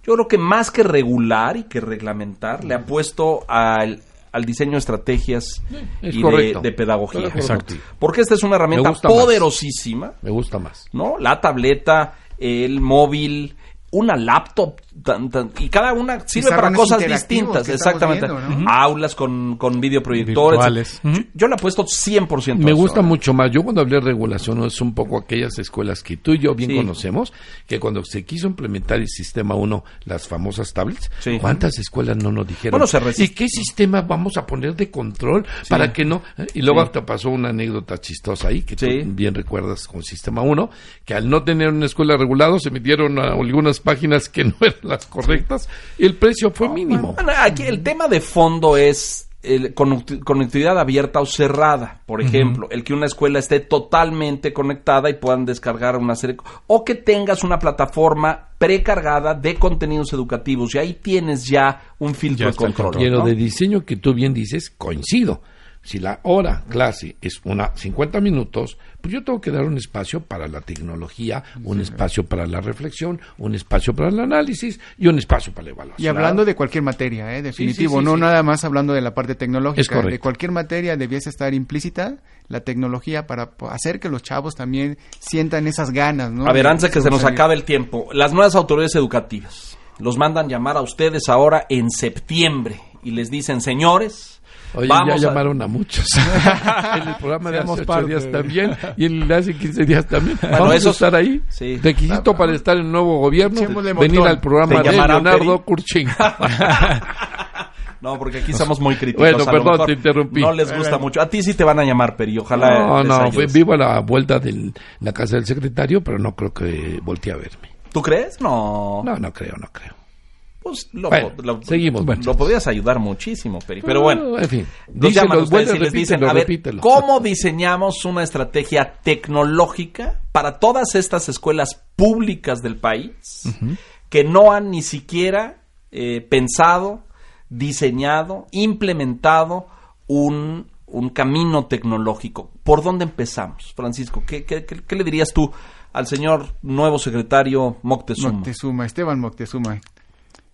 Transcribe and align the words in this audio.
yo 0.03 0.13
creo 0.13 0.27
que 0.27 0.37
más 0.37 0.71
que 0.71 0.83
regular 0.83 1.57
y 1.57 1.63
que 1.63 1.81
reglamentar, 1.81 2.63
le 2.63 2.73
ha 2.73 2.85
puesto 2.85 3.43
al, 3.47 4.01
al 4.31 4.45
diseño 4.45 4.71
de 4.73 4.77
estrategias 4.77 5.61
es 6.01 6.15
y 6.15 6.21
de, 6.21 6.71
pedagogía. 6.71 7.27
Exacto. 7.27 7.75
Porque 7.97 8.21
esta 8.21 8.35
es 8.35 8.43
una 8.43 8.55
herramienta 8.55 8.91
más. 8.91 9.01
poderosísima, 9.01 10.13
Me 10.21 10.29
gusta 10.29 10.59
más. 10.59 10.85
¿no? 10.93 11.17
La 11.19 11.41
tableta, 11.41 12.15
el 12.37 12.79
móvil, 12.79 13.55
una 13.91 14.15
laptop, 14.15 14.79
tan- 15.03 15.29
tan- 15.29 15.51
y 15.59 15.69
cada 15.69 15.93
una 15.93 16.19
sirve 16.27 16.49
para 16.49 16.71
cosas 16.73 17.05
distintas, 17.05 17.67
exactamente. 17.69 18.27
viendo, 18.27 18.63
¿no? 18.63 18.69
Aulas 18.69 19.15
con, 19.15 19.57
con 19.57 19.79
videoproyectores. 19.81 21.01
Yo, 21.03 21.11
yo 21.33 21.47
le 21.47 21.53
apuesto 21.55 21.83
100%. 21.85 22.57
Me 22.57 22.73
gusta 22.73 22.99
¿eh? 22.99 23.03
mucho 23.03 23.33
más. 23.33 23.51
Yo 23.51 23.63
cuando 23.63 23.81
hablé 23.81 23.95
de 23.95 24.01
regulación 24.01 24.63
es 24.63 24.79
un 24.81 24.93
poco 24.93 25.17
aquellas 25.17 25.57
escuelas 25.59 26.03
que 26.03 26.17
tú 26.17 26.33
y 26.33 26.39
yo 26.39 26.55
bien 26.55 26.69
Sí. 26.71 26.75
conocemos, 26.77 27.33
que 27.65 27.79
cuando 27.79 28.03
se 28.03 28.23
quiso 28.25 28.47
implementar 28.47 28.99
el 28.99 29.07
sistema 29.07 29.55
1, 29.55 29.83
las 30.05 30.27
famosas 30.27 30.73
tablets, 30.73 31.09
Sí. 31.19 31.37
¿cuántas 31.39 31.79
escuelas 31.79 32.17
no 32.17 32.31
nos 32.31 32.47
dijeron? 32.47 32.79
Bueno, 32.79 32.85
se 32.87 32.99
¿Y 33.23 33.29
qué 33.29 33.47
sistema 33.47 34.01
vamos 34.01 34.37
a 34.37 34.45
poner 34.45 34.75
de 34.75 34.91
control 34.91 35.45
para 35.67 35.91
que 35.91 36.05
no? 36.05 36.21
¿Eh? 36.37 36.45
Y 36.53 36.61
luego 36.61 36.81
hasta 36.81 37.05
pasó 37.05 37.29
una 37.29 37.49
anécdota 37.49 37.97
chistosa 37.97 38.49
ahí, 38.49 38.61
que 38.61 38.75
Sí. 38.77 39.03
tú 39.03 39.09
bien 39.13 39.33
recuerdas 39.33 39.87
con 39.87 40.03
sistema 40.03 40.41
1, 40.41 40.69
que 41.05 41.13
al 41.15 41.29
no 41.29 41.43
tener 41.43 41.69
una 41.69 41.85
escuela 41.87 42.15
regulada 42.17 42.59
se 42.59 42.69
metieron 42.71 43.17
a 43.19 43.33
algunas 43.33 43.79
páginas 43.79 44.29
que 44.29 44.43
no 44.43 44.53
eran 44.61 44.88
las 44.89 45.05
correctas 45.05 45.69
y 45.97 46.05
el 46.05 46.15
precio 46.17 46.51
fue 46.51 46.67
mínimo. 46.69 47.13
Bueno, 47.13 47.31
aquí 47.37 47.63
el 47.63 47.81
tema 47.83 48.07
de 48.07 48.19
fondo 48.19 48.75
es 48.75 49.25
el 49.41 49.73
conecti- 49.73 50.19
conectividad 50.21 50.77
abierta 50.77 51.21
o 51.21 51.25
cerrada, 51.25 52.01
por 52.05 52.21
ejemplo, 52.21 52.67
el 52.71 52.83
que 52.83 52.93
una 52.93 53.05
escuela 53.05 53.39
esté 53.39 53.61
totalmente 53.61 54.51
conectada 54.51 55.09
y 55.09 55.13
puedan 55.13 55.45
descargar 55.45 55.95
una 55.95 56.15
serie 56.15 56.35
o 56.67 56.83
que 56.83 56.95
tengas 56.95 57.45
una 57.45 57.57
plataforma 57.57 58.49
precargada 58.57 59.33
de 59.35 59.55
contenidos 59.55 60.11
educativos 60.11 60.75
y 60.75 60.79
ahí 60.79 60.93
tienes 61.01 61.45
ya 61.45 61.81
un 61.99 62.13
filtro 62.15 62.47
Ya 62.47 62.51
de 62.51 62.57
control. 62.57 62.95
Pero 62.97 63.19
¿no? 63.19 63.25
de 63.25 63.35
diseño 63.35 63.85
que 63.85 63.95
tú 63.95 64.13
bien 64.13 64.33
dices, 64.33 64.69
coincido. 64.77 65.41
Si 65.89 65.97
la 65.97 66.19
hora 66.21 66.65
clase 66.69 67.15
es 67.19 67.41
una 67.45 67.75
50 67.75 68.21
minutos, 68.21 68.77
pues 69.01 69.11
yo 69.11 69.23
tengo 69.23 69.41
que 69.41 69.49
dar 69.49 69.63
un 69.63 69.75
espacio 69.75 70.21
para 70.21 70.47
la 70.47 70.61
tecnología, 70.61 71.43
un 71.63 71.81
espacio 71.81 72.27
para 72.27 72.45
la 72.45 72.61
reflexión, 72.61 73.19
un 73.39 73.55
espacio 73.55 73.95
para 73.95 74.09
el 74.09 74.19
análisis 74.19 74.79
y 74.99 75.07
un 75.07 75.17
espacio 75.17 75.51
para 75.51 75.65
la 75.65 75.71
evaluación. 75.71 76.05
Y 76.05 76.07
hablando 76.07 76.45
de 76.45 76.53
cualquier 76.53 76.83
materia, 76.83 77.35
¿eh? 77.35 77.41
definitivo, 77.41 77.95
sí, 77.95 77.99
sí, 78.01 78.05
no 78.05 78.13
sí. 78.13 78.21
nada 78.21 78.43
más 78.43 78.63
hablando 78.65 78.93
de 78.93 79.01
la 79.01 79.15
parte 79.15 79.31
Es 79.31 79.39
tecnológica. 79.39 79.95
correcto. 79.95 80.11
De 80.11 80.19
cualquier 80.19 80.51
materia 80.51 80.95
debiese 80.95 81.31
estar 81.31 81.55
implícita 81.55 82.17
la 82.49 82.59
tecnología 82.59 83.25
para 83.25 83.53
hacer 83.71 83.99
que 83.99 84.09
los 84.09 84.21
chavos 84.21 84.53
también 84.53 84.99
sientan 85.17 85.65
esas 85.65 85.89
ganas, 85.89 86.31
¿no? 86.31 86.45
A 86.45 86.53
ver, 86.53 86.67
antes 86.67 86.83
de 86.83 86.89
que 86.91 87.01
se 87.01 87.09
nos 87.09 87.23
acabe 87.25 87.55
el 87.55 87.63
tiempo, 87.63 88.09
las 88.13 88.31
nuevas 88.31 88.53
autoridades 88.53 88.93
educativas 88.93 89.75
los 89.97 90.17
mandan 90.19 90.49
llamar 90.49 90.77
a 90.77 90.81
ustedes 90.81 91.29
ahora 91.29 91.65
en 91.67 91.89
septiembre 91.89 92.79
y 93.03 93.09
les 93.09 93.31
dicen, 93.31 93.59
señores, 93.59 94.38
Oye, 94.73 94.87
vamos 94.87 95.19
ya 95.21 95.27
a- 95.27 95.29
llamaron 95.31 95.61
a 95.61 95.67
muchos. 95.67 96.05
en 97.01 97.07
el 97.07 97.15
programa 97.15 97.51
de 97.51 97.57
hace 97.59 97.67
Seamos 97.67 97.79
ocho 97.87 98.07
días 98.07 98.31
también 98.31 98.77
y 98.97 99.05
en 99.05 99.21
el 99.23 99.27
de 99.27 99.35
hace 99.35 99.53
15 99.55 99.85
días 99.85 100.05
también. 100.05 100.37
Vamos 100.41 100.75
esos- 100.75 100.87
a 101.01 101.07
estar 101.07 101.15
ahí. 101.15 101.41
sí. 101.49 101.77
Requisito 101.77 102.35
para 102.35 102.53
estar 102.53 102.77
en 102.77 102.85
el 102.85 102.91
nuevo 102.91 103.19
gobierno, 103.19 103.61
venir 103.99 104.21
al 104.21 104.39
programa 104.39 104.81
¿Te 104.81 104.89
de 104.91 104.97
Leonardo? 104.97 105.63
Kurchin. 105.63 106.07
No, 108.01 108.17
porque 108.17 108.37
aquí 108.37 108.53
somos 108.53 108.79
muy 108.79 108.95
críticos. 108.95 109.29
Bueno, 109.29 109.45
perdón, 109.45 109.85
te 109.85 109.91
interrumpí. 109.91 110.39
No 110.41 110.53
les 110.53 110.73
gusta 110.75 110.97
mucho. 110.97 111.21
A 111.21 111.29
ti 111.29 111.43
sí 111.43 111.53
te 111.53 111.65
van 111.65 111.79
a 111.79 111.83
llamar, 111.83 112.15
Peri. 112.15 112.37
Ojalá. 112.37 113.03
No, 113.03 113.03
no, 113.03 113.29
vivo 113.51 113.73
a 113.73 113.77
la 113.77 113.99
vuelta 113.99 114.39
de 114.39 114.71
la 115.01 115.11
casa 115.11 115.35
del 115.35 115.45
secretario, 115.45 116.01
pero 116.01 116.17
no 116.17 116.33
creo 116.33 116.53
que 116.53 116.99
voltee 117.03 117.33
a 117.33 117.35
verme. 117.35 117.75
¿Tú 117.91 118.01
crees? 118.01 118.39
No. 118.39 119.01
No, 119.03 119.15
no 119.17 119.33
creo, 119.33 119.55
no 119.59 119.67
creo. 119.71 119.98
Pues 120.61 120.89
lo, 120.91 121.09
Bueno, 121.09 121.31
lo- 121.41 121.61
seguimos, 121.63 122.01
Lo 122.01 122.05
bueno. 122.05 122.33
podrías 122.35 122.67
ayudar 122.67 122.99
muchísimo, 122.99 123.59
Peri. 123.65 123.81
Pero 123.81 124.01
bueno. 124.01 124.37
en 124.37 124.49
fin. 124.49 124.67
Los 124.93 125.13
llaman 125.13 125.39
ustedes 125.39 125.73
y 125.73 125.79
les 125.79 125.93
dicen, 125.93 126.21
a 126.23 126.33
ver, 126.33 126.43
repítelo. 126.43 126.81
¿cómo 126.81 127.19
diseñamos 127.21 128.03
una 128.05 128.23
estrategia 128.23 128.95
tecnológica 129.03 130.19
para 130.31 130.59
todas 130.59 130.95
estas 130.95 131.29
escuelas 131.29 131.81
públicas 131.95 132.61
del 132.61 132.75
país 132.77 133.43
que 134.09 134.23
no 134.25 134.51
han 134.51 134.69
ni 134.69 134.81
siquiera 134.81 135.61
eh, 135.91 136.21
pensado, 136.21 137.03
diseñado, 137.49 138.47
implementado 138.51 139.67
un, 140.07 140.67
un 140.87 141.09
camino 141.09 141.65
tecnológico? 141.67 142.51
¿Por 142.63 142.83
dónde 142.83 143.05
empezamos, 143.05 143.73
Francisco? 143.75 144.23
¿Qué, 144.27 144.43
qué- 144.43 144.65
qué- 144.65 144.83
qué 144.85 144.95
le 144.95 145.03
dirías 145.03 145.29
tú 145.33 145.51
al 145.93 146.05
señor 146.05 146.47
nuevo 146.61 146.99
secretario 146.99 147.77
Moctezuma? 147.81 148.33
Moctezuma, 148.33 148.85
Esteban 148.85 149.19
Moctezuma. 149.19 149.79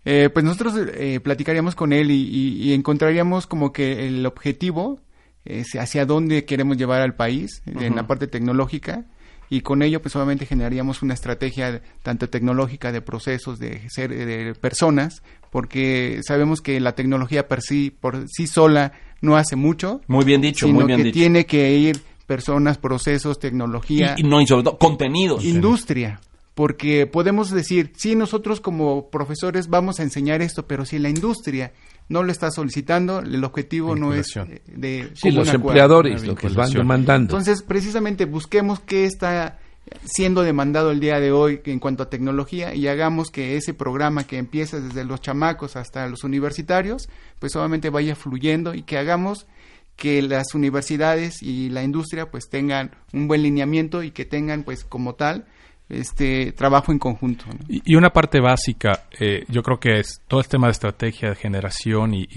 Eh, 0.06 0.30
pues 0.32 0.46
nosotros 0.46 0.76
eh, 0.94 1.20
platicaríamos 1.20 1.74
con 1.76 1.91
él 1.91 2.12
y, 2.12 2.15
y- 2.15 2.62
y 2.70 2.74
encontraríamos 2.74 3.48
como 3.48 3.74
que 3.74 4.08
el 4.08 4.26
objetivo 4.26 5.00
es 5.46 5.68
hacia 5.76 6.06
dónde 6.06 6.46
queremos 6.46 6.78
llevar 6.78 7.02
al 7.02 7.15
país 7.15 7.62
en 7.65 7.96
la 7.96 8.08
parte 8.08 8.28
tecnológica 8.28 9.06
y 9.50 9.62
con 9.62 9.82
ello 9.84 10.02
pues 10.02 10.15
obviamente 10.15 10.46
generaríamos 10.48 11.02
una 11.04 11.13
estrategia 11.13 11.82
tanto 12.02 12.30
tecnológica 12.30 12.91
de 12.91 13.02
procesos 13.02 13.60
de 13.60 13.82
ser 13.89 14.10
de 14.10 14.56
personas 14.56 15.22
porque 15.52 16.20
sabemos 16.28 16.62
que 16.62 16.80
la 16.80 16.94
tecnología 16.96 17.48
por 17.48 17.62
sí 17.62 17.91
por 17.91 18.26
sí 18.28 18.48
sola 18.48 18.94
no 19.22 19.38
hace 19.38 19.56
mucho 19.56 20.02
Muy 20.08 20.26
bien 20.26 20.41
dicho, 20.41 20.65
sino 20.65 20.80
muy 20.80 20.86
bien 20.88 20.98
que 21.00 21.04
dicho. 21.06 21.13
tiene 21.13 21.46
que 21.46 21.78
ir 21.78 22.02
personas 22.26 22.78
procesos 22.80 23.38
tecnología 23.39 24.15
Y, 24.18 24.22
y 24.22 24.24
no, 24.24 24.41
y 24.41 24.48
sobre 24.48 24.63
todo, 24.63 24.78
contenidos. 24.80 25.44
industria. 25.46 26.20
Porque 26.56 27.06
podemos 27.06 27.52
decir, 27.52 27.91
sí, 27.98 28.15
nosotros 28.15 28.62
como 28.62 29.10
profesores 29.10 29.68
vamos 29.68 30.00
a 30.00 30.04
enseñar 30.04 30.41
esto, 30.41 30.65
pero 30.65 30.86
si 30.86 31.00
la 31.00 31.10
industria 31.10 31.74
no 32.08 32.24
lo 32.24 32.32
está 32.32 32.50
solicitando, 32.50 33.20
el 33.20 33.44
objetivo 33.44 33.96
no 33.96 34.13
es 34.13 34.36
eh, 34.38 34.62
de 34.65 35.12
Sí, 35.15 35.32
los 35.32 35.54
empleadores, 35.54 36.26
lo 36.26 36.34
que 36.34 36.48
van 36.50 36.72
demandando. 36.72 37.34
Entonces, 37.34 37.62
precisamente 37.62 38.24
busquemos 38.26 38.80
qué 38.80 39.06
está 39.06 39.60
siendo 40.06 40.44
demandado 40.44 40.91
el 40.91 41.00
día 41.00 41.20
de 41.20 41.32
hoy 41.32 41.62
en 41.65 41.80
cuanto 41.80 42.04
a 42.04 42.10
tecnología 42.10 42.74
y 42.74 42.88
hagamos 42.88 43.30
que 43.30 43.58
ese 43.58 43.74
programa 43.74 44.26
que 44.26 44.38
empieza 44.38 44.80
desde 44.80 45.04
los 45.04 45.22
chamacos 45.22 45.76
hasta 45.76 46.08
los 46.08 46.24
universitarios, 46.24 47.10
pues 47.39 47.56
obviamente 47.56 47.89
vaya 47.89 48.15
fluyendo 48.15 48.74
y 48.74 48.84
que 48.84 48.98
hagamos 48.98 49.46
que 49.96 50.22
las 50.22 50.54
universidades 50.56 51.41
y 51.41 51.70
la 51.70 51.84
industria 51.84 52.32
pues 52.32 52.50
tengan 52.50 52.91
un 53.13 53.28
buen 53.28 53.44
lineamiento 53.44 54.04
y 54.04 54.12
que 54.12 54.26
tengan 54.26 54.63
pues 54.63 54.84
como 54.84 55.15
tal 55.15 55.46
este 55.89 56.52
trabajo 56.52 56.91
en 56.91 57.00
conjunto. 57.00 57.45
Y, 57.67 57.95
una 57.95 58.12
parte 58.12 58.39
básica, 58.39 59.04
eh, 59.19 59.45
yo 59.48 59.62
creo 59.63 59.80
que 59.80 60.00
es 60.00 60.21
todo 60.28 60.39
el 60.39 60.48
tema 60.48 60.67
de 60.67 60.71
estrategia 60.71 61.30
de 61.30 61.36
generación 61.36 62.13
y 62.13 62.28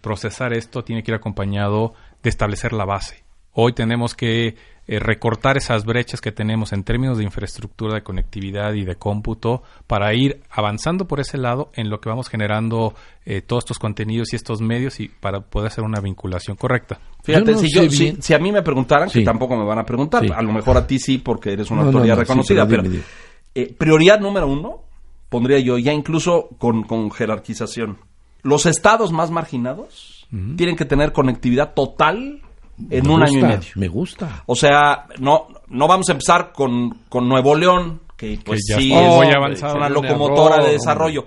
procesar 0.00 0.52
esto 0.52 0.82
tiene 0.82 1.02
que 1.02 1.12
ir 1.12 1.16
acompañado 1.16 1.94
de 2.22 2.30
establecer 2.30 2.72
la 2.72 2.84
base. 2.84 3.24
Hoy 3.52 3.72
tenemos 3.72 4.14
que 4.14 4.54
eh, 4.88 4.98
recortar 5.00 5.56
esas 5.56 5.84
brechas 5.84 6.20
que 6.20 6.30
tenemos 6.32 6.72
en 6.72 6.84
términos 6.84 7.18
de 7.18 7.24
infraestructura, 7.24 7.94
de 7.94 8.02
conectividad 8.02 8.72
y 8.74 8.84
de 8.84 8.94
cómputo 8.96 9.62
para 9.86 10.14
ir 10.14 10.42
avanzando 10.50 11.06
por 11.08 11.18
ese 11.20 11.38
lado 11.38 11.70
en 11.74 11.90
lo 11.90 12.00
que 12.00 12.08
vamos 12.08 12.28
generando 12.28 12.94
eh, 13.24 13.42
todos 13.42 13.62
estos 13.64 13.78
contenidos 13.78 14.32
y 14.32 14.36
estos 14.36 14.60
medios 14.60 15.00
y 15.00 15.08
para 15.08 15.40
poder 15.40 15.68
hacer 15.68 15.82
una 15.82 16.00
vinculación 16.00 16.56
correcta. 16.56 17.00
Fíjate, 17.24 17.46
Yo 17.46 17.52
no 17.52 17.58
si, 17.58 17.68
yo, 17.74 18.22
si, 18.22 18.34
a 18.34 18.38
mí 18.38 18.52
me 18.52 18.62
preguntaran, 18.62 19.08
que 19.08 19.18
Sí. 19.20 19.24
tampoco 19.24 19.56
me 19.56 19.64
van 19.64 19.80
a 19.80 19.84
preguntar, 19.84 20.24
Sí. 20.24 20.32
a 20.32 20.40
lo 20.42 20.52
mejor 20.52 20.76
a 20.76 20.86
ti 20.86 20.98
sí, 21.00 21.18
porque 21.18 21.52
eres 21.52 21.70
una 21.70 21.80
No, 21.82 21.88
autoridad 21.88 22.14
no, 22.14 22.20
sí, 22.20 22.28
reconocida, 22.28 22.68
pero 22.68 22.82
pero, 22.82 22.92
dime, 22.92 23.04
eh, 23.54 23.74
prioridad 23.76 24.20
número 24.20 24.46
uno, 24.46 24.84
pondría 25.28 25.58
yo, 25.58 25.78
ya 25.78 25.92
incluso 25.92 26.50
con, 26.58 26.84
con 26.84 27.10
jerarquización. 27.10 27.98
Los 28.42 28.66
estados 28.66 29.10
más 29.12 29.32
marginados 29.32 30.28
tienen 30.56 30.76
que 30.76 30.84
tener 30.84 31.10
conectividad 31.12 31.74
total 31.74 32.42
en 32.90 33.02
Me 33.06 33.12
un 33.14 33.20
gusta, 33.20 33.24
año 33.26 33.38
y 33.38 33.42
medio. 33.42 33.70
Me 33.76 33.88
gusta. 33.88 34.42
O 34.46 34.54
sea, 34.56 35.06
no, 35.18 35.48
no 35.68 35.88
vamos 35.88 36.08
a 36.08 36.12
empezar 36.12 36.52
con, 36.52 36.90
con 37.08 37.28
Nuevo 37.28 37.54
León, 37.54 38.00
que 38.16 38.38
pues 38.44 38.66
ya 38.68 38.76
sí 38.78 38.92
está 38.92 39.68
es 39.68 39.74
una 39.74 39.86
Un 39.86 39.92
locomotora 39.92 40.64
de 40.64 40.72
desarrollo. 40.72 41.26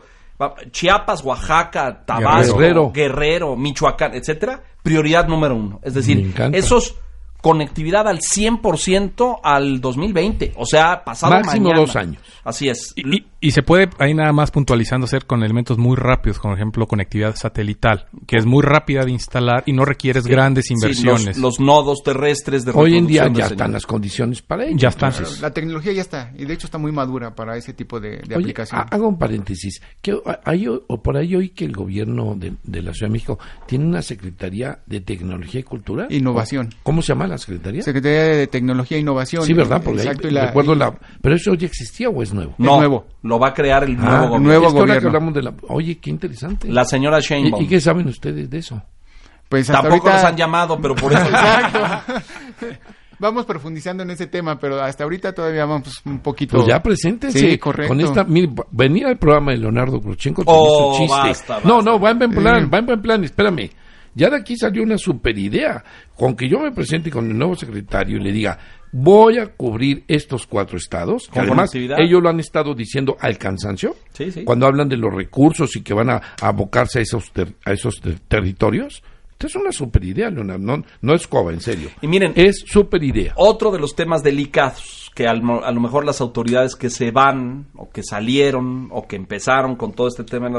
Chiapas, 0.71 1.23
Oaxaca, 1.23 2.03
Tabasco, 2.05 2.57
Guerrero. 2.57 2.91
Guerrero, 2.93 3.55
Michoacán, 3.57 4.13
etcétera, 4.15 4.63
prioridad 4.81 5.27
número 5.27 5.55
uno. 5.55 5.79
Es 5.83 5.93
decir, 5.93 6.33
esos 6.53 6.95
conectividad 7.41 8.07
al 8.07 8.19
100% 8.19 9.39
al 9.43 9.81
2020. 9.81 10.53
O 10.57 10.65
sea, 10.65 11.03
pasado 11.03 11.33
Máximo 11.35 11.63
mañana. 11.69 11.79
dos 11.81 11.95
años. 11.95 12.21
Así 12.43 12.69
es. 12.69 12.93
Y, 12.95 13.17
y- 13.17 13.25
Y 13.41 13.51
se 13.51 13.63
puede 13.63 13.89
ahí 13.99 14.13
nada 14.13 14.33
más 14.33 14.51
puntualizando 14.51 15.05
hacer 15.05 15.25
con 15.25 15.43
elementos 15.43 15.77
muy 15.77 15.95
rápidos, 15.95 16.39
por 16.39 16.53
ejemplo, 16.53 16.87
conectividad 16.87 17.35
satelital, 17.37 18.07
que 18.27 18.35
es 18.37 18.45
muy 18.45 18.61
rápida 18.63 19.05
de 19.05 19.11
instalar 19.11 19.63
y 19.65 19.71
no 19.71 19.85
requieres 19.85 20.25
grandes 20.27 20.65
Sí, 20.67 20.73
inversiones. 20.73 21.37
los, 21.37 21.57
los 21.57 21.59
nodos 21.61 22.03
terrestres 22.03 22.65
de 22.65 22.73
Hoy 22.75 22.97
en 22.97 23.07
día 23.07 23.21
ya 23.23 23.27
señal. 23.29 23.51
están 23.51 23.71
las 23.71 23.85
condiciones 23.85 24.41
para 24.41 24.65
ello. 24.65 24.77
Ya 24.77 24.89
están. 24.89 25.11
Entonces, 25.13 25.39
La 25.39 25.51
tecnología 25.51 25.93
ya 25.93 26.01
está, 26.01 26.33
y 26.37 26.43
de 26.43 26.53
hecho 26.53 26.67
está 26.67 26.77
muy 26.77 26.91
madura 26.91 27.33
para 27.33 27.55
ese 27.55 27.73
tipo 27.73 27.99
de, 28.01 28.17
de 28.17 28.35
Oye, 28.35 28.35
aplicación. 28.35 28.81
ha- 28.81 28.83
hago 28.93 29.07
un 29.07 29.17
paréntesis. 29.17 29.81
Que 30.01 30.17
hay, 30.43 30.67
o 30.67 31.01
por 31.01 31.15
ahí 31.15 31.33
oí 31.35 31.49
que 31.49 31.63
el 31.63 31.71
gobierno 31.71 32.35
de, 32.35 32.53
de 32.63 32.81
la 32.81 32.93
Ciudad 32.93 33.07
de 33.07 33.13
México 33.13 33.39
tiene 33.67 33.85
una 33.85 34.01
Secretaría 34.01 34.79
de 34.85 34.99
Tecnología 34.99 35.61
y 35.61 35.63
Cultura. 35.63 36.07
Innovación. 36.09 36.73
¿Cómo 36.83 37.01
se 37.01 37.09
llama 37.13 37.25
la 37.27 37.37
Secretaría? 37.37 37.83
Secretaría 37.83 38.23
de 38.35 38.47
Tecnología 38.47 38.97
e 38.97 38.99
Innovación. 38.99 39.43
Sí, 39.45 39.53
¿verdad? 39.53 39.81
Porque 39.81 40.01
ahí 40.01 40.07
Exacto, 40.07 40.27
y 40.27 40.31
la- 40.31 40.47
recuerdo 40.47 40.75
la... 40.75 40.93
¿Pero 41.21 41.35
eso 41.35 41.53
ya 41.53 41.67
existía 41.67 42.09
o 42.09 42.21
es 42.21 42.33
nuevo? 42.33 42.55
No, 42.57 42.77
nuevo. 42.77 43.07
Lo 43.29 43.39
va 43.39 43.49
a 43.49 43.53
crear 43.53 43.83
el 43.85 43.95
nuevo 43.95 44.11
Ah, 44.11 44.19
gobierno. 44.25 44.39
nuevo 44.47 44.67
es 44.67 44.73
que 44.73 44.79
ahora 44.79 44.93
que 44.95 44.99
gobierno. 44.99 45.09
hablamos 45.29 45.33
de 45.35 45.41
la... 45.43 45.53
Oye, 45.73 45.97
qué 45.99 46.09
interesante. 46.09 46.67
La 46.67 46.83
señora 46.83 47.19
¿Y, 47.19 47.21
Sheinbaum. 47.21 47.63
y 47.63 47.67
qué 47.67 47.79
saben 47.79 48.07
ustedes 48.07 48.49
de 48.49 48.57
eso? 48.57 48.81
Pues 49.47 49.69
hasta 49.69 49.81
Tampoco 49.81 50.07
ahorita- 50.09 50.21
nos 50.23 50.31
han 50.31 50.37
llamado, 50.37 50.79
pero 50.81 50.95
por 50.95 51.13
eso... 51.13 51.21
Exacto. 51.29 51.79
Vamos 53.21 53.45
profundizando 53.45 54.03
en 54.03 54.11
ese 54.11 54.27
tema, 54.27 54.57
pero 54.57 54.81
hasta 54.81 55.03
ahorita 55.03 55.33
todavía 55.33 55.65
vamos 55.65 56.01
un 56.05 56.19
poquito. 56.19 56.55
Pues 56.55 56.69
ya 56.69 56.81
preséntense. 56.81 57.37
Sí, 57.37 57.57
correcto. 57.57 57.89
Con 57.89 57.99
esta, 57.99 58.23
mire, 58.23 58.49
venir 58.71 59.07
al 59.07 59.17
programa 59.17 59.51
de 59.51 59.57
Leonardo 59.57 59.99
Crochenko 59.99 60.43
Oh, 60.45 60.93
su 60.93 60.99
chiste. 61.01 61.17
basta, 61.27 61.53
basta. 61.55 61.67
No, 61.67 61.81
no, 61.81 61.99
va 61.99 62.11
en 62.11 62.17
buen 62.19 62.31
plan, 62.31 62.63
Sí. 62.63 62.69
va 62.73 62.77
en 62.77 62.85
buen 62.85 63.01
plan, 63.01 63.21
espérame. 63.25 63.69
Ya 64.15 64.29
de 64.29 64.37
aquí 64.37 64.55
salió 64.55 64.83
una 64.83 64.97
super 64.97 65.37
idea. 65.37 65.83
Con 66.15 66.33
que 66.33 66.47
yo 66.47 66.59
me 66.61 66.71
presente 66.71 67.11
con 67.11 67.29
el 67.29 67.37
nuevo 67.37 67.55
secretario 67.55 68.15
y 68.19 68.21
le 68.21 68.31
diga, 68.31 68.57
voy 68.91 69.37
a 69.37 69.47
cubrir 69.47 70.03
estos 70.07 70.47
cuatro 70.47 70.77
estados. 70.77 71.29
que 71.31 71.39
además, 71.39 71.71
ellos 71.73 72.21
lo 72.21 72.29
han 72.29 72.39
estado 72.39 72.73
diciendo 72.73 73.17
al 73.19 73.37
cansancio. 73.37 73.95
Sí, 74.13 74.31
sí. 74.31 74.43
Cuando 74.43 74.65
hablan 74.65 74.89
de 74.89 74.97
los 74.97 75.13
recursos 75.13 75.75
y 75.75 75.81
que 75.81 75.93
van 75.93 76.09
a, 76.09 76.15
a 76.41 76.47
abocarse 76.47 76.99
a 76.99 77.01
esos, 77.01 77.31
ter- 77.31 77.53
a 77.65 77.71
esos 77.73 77.99
ter- 78.01 78.19
territorios. 78.27 79.03
Esta 79.39 79.47
es 79.47 79.55
una 79.55 79.71
super 79.71 80.03
idea, 80.03 80.29
Leonardo. 80.29 80.59
No, 80.61 80.83
no 80.99 81.13
es 81.13 81.25
coba, 81.25 81.53
en 81.53 81.61
serio. 81.61 81.89
Y 82.01 82.07
miren, 82.07 82.33
Es 82.35 82.61
super 82.67 83.01
idea. 83.01 83.31
otro 83.37 83.71
de 83.71 83.79
los 83.79 83.95
temas 83.95 84.21
delicados 84.21 85.09
que 85.15 85.27
al 85.27 85.41
a 85.63 85.71
lo 85.71 85.79
mejor 85.79 86.03
las 86.03 86.19
autoridades 86.19 86.75
que 86.75 86.89
se 86.89 87.11
van 87.11 87.67
o 87.77 87.89
que 87.89 88.03
salieron 88.03 88.89
o 88.91 89.07
que 89.07 89.15
empezaron 89.15 89.77
con 89.77 89.93
todo 89.93 90.09
este 90.09 90.25
tema 90.25 90.49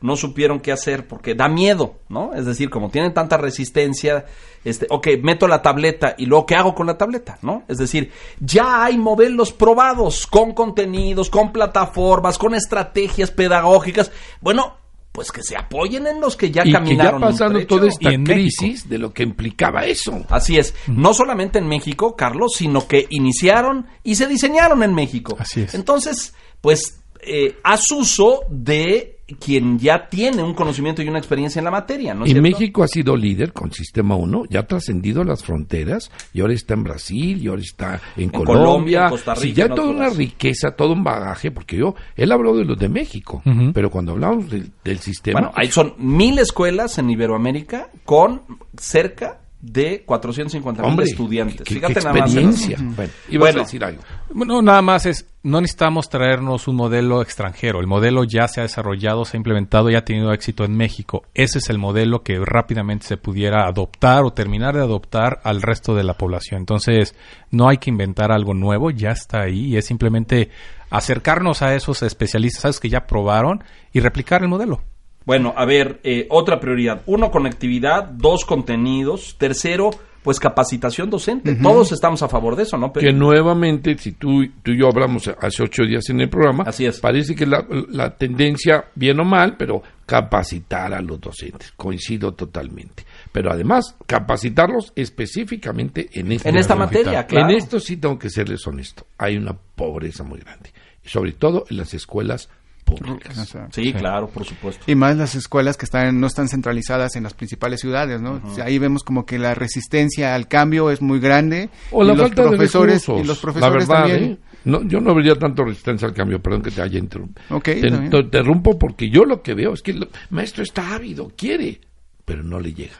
no 0.00 0.16
supieron 0.16 0.60
qué 0.60 0.70
hacer 0.70 1.08
porque 1.08 1.34
da 1.34 1.48
miedo, 1.48 1.96
¿no? 2.08 2.32
Es 2.32 2.46
decir, 2.46 2.70
como 2.70 2.90
tienen 2.90 3.12
tanta 3.12 3.38
resistencia, 3.38 4.26
este, 4.64 4.86
ok, 4.88 5.08
meto 5.20 5.48
la 5.48 5.60
tableta 5.60 6.14
y 6.16 6.26
luego 6.26 6.46
qué 6.46 6.54
hago 6.54 6.76
con 6.76 6.86
la 6.86 6.96
tableta, 6.96 7.38
¿no? 7.42 7.64
Es 7.66 7.78
decir, 7.78 8.12
ya 8.38 8.84
hay 8.84 8.98
modelos 8.98 9.52
probados 9.52 10.28
con 10.28 10.52
contenidos, 10.54 11.28
con 11.28 11.50
plataformas, 11.52 12.38
con 12.38 12.54
estrategias 12.54 13.32
pedagógicas. 13.32 14.12
Bueno, 14.40 14.76
pues 15.18 15.32
que 15.32 15.42
se 15.42 15.56
apoyen 15.56 16.06
en 16.06 16.20
los 16.20 16.36
que 16.36 16.52
ya 16.52 16.62
y 16.62 16.66
que 16.66 16.70
ya 16.70 16.78
caminaron. 16.78 17.14
un 17.16 17.20
pasando 17.30 17.66
toda 17.66 17.88
esta 17.88 18.10
crisis 18.22 18.88
de 18.88 18.98
lo 18.98 19.12
que 19.12 19.24
implicaba 19.24 19.84
eso. 19.84 20.24
Así 20.28 20.56
es, 20.56 20.76
no 20.86 21.12
solamente 21.12 21.58
en 21.58 21.66
México, 21.66 22.14
Carlos, 22.14 22.52
sino 22.56 22.86
que 22.86 23.08
iniciaron 23.10 23.88
y 24.04 24.14
se 24.14 24.28
diseñaron 24.28 24.84
en 24.84 24.94
México. 24.94 25.36
Así 25.36 25.62
es. 25.62 25.74
Entonces, 25.74 26.34
pues, 26.60 27.00
eh, 27.20 27.56
haz 27.64 27.90
uso 27.90 28.42
de 28.48 29.17
quien 29.38 29.78
ya 29.78 30.08
tiene 30.08 30.42
un 30.42 30.54
conocimiento 30.54 31.02
y 31.02 31.08
una 31.08 31.18
experiencia 31.18 31.60
en 31.60 31.64
la 31.66 31.70
materia, 31.70 32.14
¿no 32.14 32.24
es 32.24 32.30
Y 32.30 32.32
cierto? 32.32 32.48
México 32.48 32.82
ha 32.82 32.88
sido 32.88 33.16
líder 33.16 33.52
con 33.52 33.72
Sistema 33.72 34.16
1, 34.16 34.44
ya 34.48 34.60
ha 34.60 34.66
trascendido 34.66 35.22
las 35.24 35.44
fronteras, 35.44 36.10
y 36.32 36.40
ahora 36.40 36.54
está 36.54 36.74
en 36.74 36.84
Brasil, 36.84 37.42
y 37.42 37.48
ahora 37.48 37.62
está 37.62 38.00
en, 38.16 38.30
Colombia, 38.30 38.54
Colombia. 38.54 39.04
en 39.04 39.10
Costa 39.10 39.36
Sí, 39.36 39.48
Rica, 39.48 39.56
ya 39.56 39.64
en 39.66 39.74
toda 39.74 39.90
una 39.90 40.08
riqueza, 40.10 40.70
todo 40.70 40.92
un 40.92 41.04
bagaje, 41.04 41.50
porque 41.50 41.76
yo, 41.76 41.94
él 42.16 42.32
habló 42.32 42.56
de 42.56 42.64
los 42.64 42.78
de 42.78 42.88
México, 42.88 43.42
pero 43.74 43.90
cuando 43.90 44.12
hablamos 44.12 44.50
del, 44.50 44.70
del 44.82 44.98
sistema, 45.00 45.40
Bueno, 45.40 45.54
ahí 45.56 45.70
son 45.70 45.94
mil 45.98 46.38
escuelas 46.38 46.98
en 46.98 47.10
Iberoamérica 47.10 47.90
con 48.04 48.42
cerca 48.76 49.40
de 49.60 50.04
450 50.04 50.82
mil 50.84 51.00
estudiantes. 51.00 51.62
qué, 51.66 51.74
Fíjate 51.74 51.94
qué 51.94 52.00
nada 52.00 52.20
más. 52.20 52.34
en. 52.36 52.94
Bueno, 52.94 53.12
ibas 53.28 53.38
Bueno. 53.48 53.60
a 53.60 53.64
decir 53.64 53.84
algo. 53.84 54.02
Bueno, 54.32 54.62
nada 54.62 54.82
más 54.82 55.04
es, 55.06 55.26
no 55.42 55.60
necesitamos 55.60 56.08
traernos 56.08 56.68
un 56.68 56.76
modelo 56.76 57.22
extranjero. 57.22 57.80
El 57.80 57.88
modelo 57.88 58.22
ya 58.22 58.46
se 58.46 58.60
ha 58.60 58.62
desarrollado, 58.62 59.24
se 59.24 59.36
ha 59.36 59.38
implementado 59.38 59.90
y 59.90 59.96
ha 59.96 60.04
tenido 60.04 60.32
éxito 60.32 60.64
en 60.64 60.76
México. 60.76 61.22
Ese 61.34 61.58
es 61.58 61.70
el 61.70 61.78
modelo 61.78 62.22
que 62.22 62.38
rápidamente 62.38 63.06
se 63.06 63.16
pudiera 63.16 63.66
adoptar 63.66 64.24
o 64.24 64.32
terminar 64.32 64.76
de 64.76 64.82
adoptar 64.82 65.40
al 65.42 65.60
resto 65.60 65.94
de 65.96 66.04
la 66.04 66.14
población. 66.14 66.60
Entonces, 66.60 67.16
no 67.50 67.68
hay 67.68 67.78
que 67.78 67.90
inventar 67.90 68.30
algo 68.30 68.54
nuevo, 68.54 68.90
ya 68.90 69.10
está 69.10 69.40
ahí 69.42 69.66
y 69.66 69.76
es 69.76 69.86
simplemente 69.86 70.50
acercarnos 70.90 71.62
a 71.62 71.74
esos 71.74 72.02
especialistas 72.02 72.62
¿sabes? 72.62 72.80
que 72.80 72.88
ya 72.88 73.06
probaron 73.06 73.64
y 73.92 74.00
replicar 74.00 74.42
el 74.42 74.48
modelo. 74.48 74.82
Bueno, 75.28 75.52
a 75.54 75.66
ver, 75.66 76.00
eh, 76.04 76.26
otra 76.30 76.58
prioridad. 76.58 77.02
Uno, 77.04 77.30
conectividad. 77.30 78.04
Dos, 78.04 78.46
contenidos. 78.46 79.36
Tercero, 79.36 79.90
pues 80.22 80.40
capacitación 80.40 81.10
docente. 81.10 81.54
Todos 81.54 81.92
estamos 81.92 82.22
a 82.22 82.28
favor 82.30 82.56
de 82.56 82.62
eso, 82.62 82.78
¿no? 82.78 82.94
Que 82.94 83.12
nuevamente, 83.12 83.98
si 83.98 84.12
tú, 84.12 84.46
tú 84.62 84.70
y 84.70 84.78
yo 84.78 84.86
hablamos 84.88 85.28
hace 85.28 85.62
ocho 85.62 85.82
días 85.82 86.08
en 86.08 86.22
el 86.22 86.30
programa, 86.30 86.64
Así 86.66 86.86
es. 86.86 86.98
parece 87.00 87.34
que 87.34 87.44
la, 87.44 87.62
la 87.90 88.16
tendencia, 88.16 88.86
bien 88.94 89.20
o 89.20 89.24
mal, 89.26 89.56
pero 89.58 89.82
capacitar 90.06 90.94
a 90.94 91.02
los 91.02 91.20
docentes. 91.20 91.72
Coincido 91.72 92.32
totalmente. 92.32 93.04
Pero 93.30 93.52
además, 93.52 93.96
capacitarlos 94.06 94.94
específicamente 94.96 96.08
en 96.14 96.32
esta, 96.32 96.48
En 96.48 96.56
esta 96.56 96.74
materia, 96.74 97.26
claro. 97.26 97.50
En 97.50 97.54
esto 97.54 97.80
sí 97.80 97.98
tengo 97.98 98.18
que 98.18 98.30
serles 98.30 98.66
honesto. 98.66 99.06
Hay 99.18 99.36
una 99.36 99.52
pobreza 99.52 100.24
muy 100.24 100.40
grande. 100.40 100.70
Y 101.04 101.08
sobre 101.10 101.32
todo 101.32 101.66
en 101.68 101.76
las 101.76 101.92
escuelas 101.92 102.48
públicas. 102.88 103.36
O 103.38 103.44
sea, 103.44 103.68
Sí, 103.70 103.92
claro, 103.92 104.28
por 104.28 104.44
supuesto. 104.44 104.84
Y 104.86 104.94
más 104.94 105.16
las 105.16 105.34
escuelas 105.34 105.76
que 105.76 105.84
están 105.84 106.18
no 106.20 106.26
están 106.26 106.48
centralizadas 106.48 107.16
en 107.16 107.22
las 107.24 107.34
principales 107.34 107.80
ciudades, 107.80 108.20
¿no? 108.20 108.40
O 108.44 108.54
sea, 108.54 108.64
ahí 108.64 108.78
vemos 108.78 109.02
como 109.04 109.26
que 109.26 109.38
la 109.38 109.54
resistencia 109.54 110.34
al 110.34 110.48
cambio 110.48 110.90
es 110.90 111.02
muy 111.02 111.20
grande. 111.20 111.70
O 111.90 112.02
la 112.02 112.12
y 112.12 112.16
los 112.16 112.26
falta 112.28 112.42
profesores, 112.44 112.94
de 112.94 113.00
recursos. 113.06 113.24
Y 113.24 113.28
los 113.28 113.38
profesores 113.38 113.72
la 113.72 113.78
verdad, 113.96 114.08
también. 114.08 114.32
¿eh? 114.32 114.38
No, 114.64 114.82
yo 114.82 115.00
no 115.00 115.14
vería 115.14 115.34
tanto 115.36 115.64
resistencia 115.64 116.08
al 116.08 116.14
cambio, 116.14 116.42
perdón 116.42 116.62
que 116.62 116.70
te 116.70 116.82
haya 116.82 116.98
interrumpido. 116.98 117.42
Ok, 117.50 117.64
te, 117.64 117.80
te 118.10 118.18
interrumpo 118.18 118.78
porque 118.78 119.08
yo 119.08 119.24
lo 119.24 119.40
que 119.42 119.54
veo 119.54 119.72
es 119.72 119.82
que 119.82 119.92
el 119.92 120.08
maestro 120.30 120.62
está 120.62 120.94
ávido, 120.94 121.30
quiere, 121.36 121.80
pero 122.24 122.42
no 122.42 122.58
le 122.60 122.74
llega. 122.74 122.96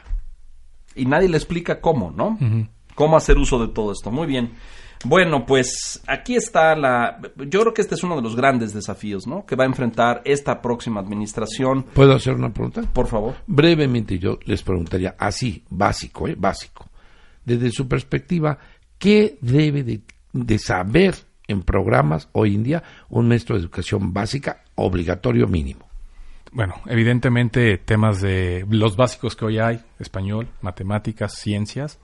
y 0.95 1.05
nadie 1.05 1.29
le 1.29 1.37
explica 1.37 1.79
cómo, 1.81 2.11
¿no? 2.11 2.37
Cómo 2.95 3.15
hacer 3.17 3.37
uso 3.37 3.59
de 3.59 3.71
todo 3.73 3.91
esto. 3.91 4.09
Muy 4.11 4.25
bien. 4.27 4.51
Bueno, 5.05 5.45
pues 5.45 6.01
aquí 6.07 6.35
está 6.35 6.75
la... 6.75 7.19
Yo 7.37 7.61
creo 7.61 7.73
que 7.73 7.81
este 7.81 7.95
es 7.95 8.03
uno 8.03 8.17
de 8.17 8.21
los 8.21 8.35
grandes 8.35 8.73
desafíos, 8.73 9.27
¿no? 9.27 9.45
Que 9.45 9.55
va 9.55 9.63
a 9.63 9.67
enfrentar 9.67 10.21
esta 10.25 10.61
próxima 10.61 10.99
administración. 10.99 11.83
¿Puedo 11.93 12.13
hacer 12.13 12.33
una 12.33 12.51
pregunta? 12.51 12.81
Por 12.93 13.07
favor. 13.07 13.35
Brevemente 13.47 14.19
yo 14.19 14.39
les 14.45 14.61
preguntaría, 14.61 15.15
así, 15.17 15.63
básico, 15.69 16.27
¿eh? 16.27 16.35
Básico. 16.37 16.89
Desde 17.45 17.71
su 17.71 17.87
perspectiva, 17.87 18.59
¿qué 18.97 19.37
debe 19.41 19.83
de, 19.83 20.01
de 20.33 20.59
saber 20.59 21.15
en 21.47 21.63
programas 21.63 22.27
hoy 22.33 22.55
en 22.55 22.63
día 22.63 22.83
un 23.09 23.27
maestro 23.27 23.55
de 23.55 23.61
educación 23.61 24.13
básica 24.13 24.63
obligatorio 24.75 25.47
mínimo? 25.47 25.88
Bueno, 26.51 26.75
evidentemente 26.87 27.77
temas 27.77 28.21
de 28.21 28.65
los 28.69 28.95
básicos 28.95 29.35
que 29.35 29.45
hoy 29.45 29.59
hay, 29.59 29.79
español, 29.99 30.47
matemáticas, 30.61 31.35
ciencias 31.35 31.99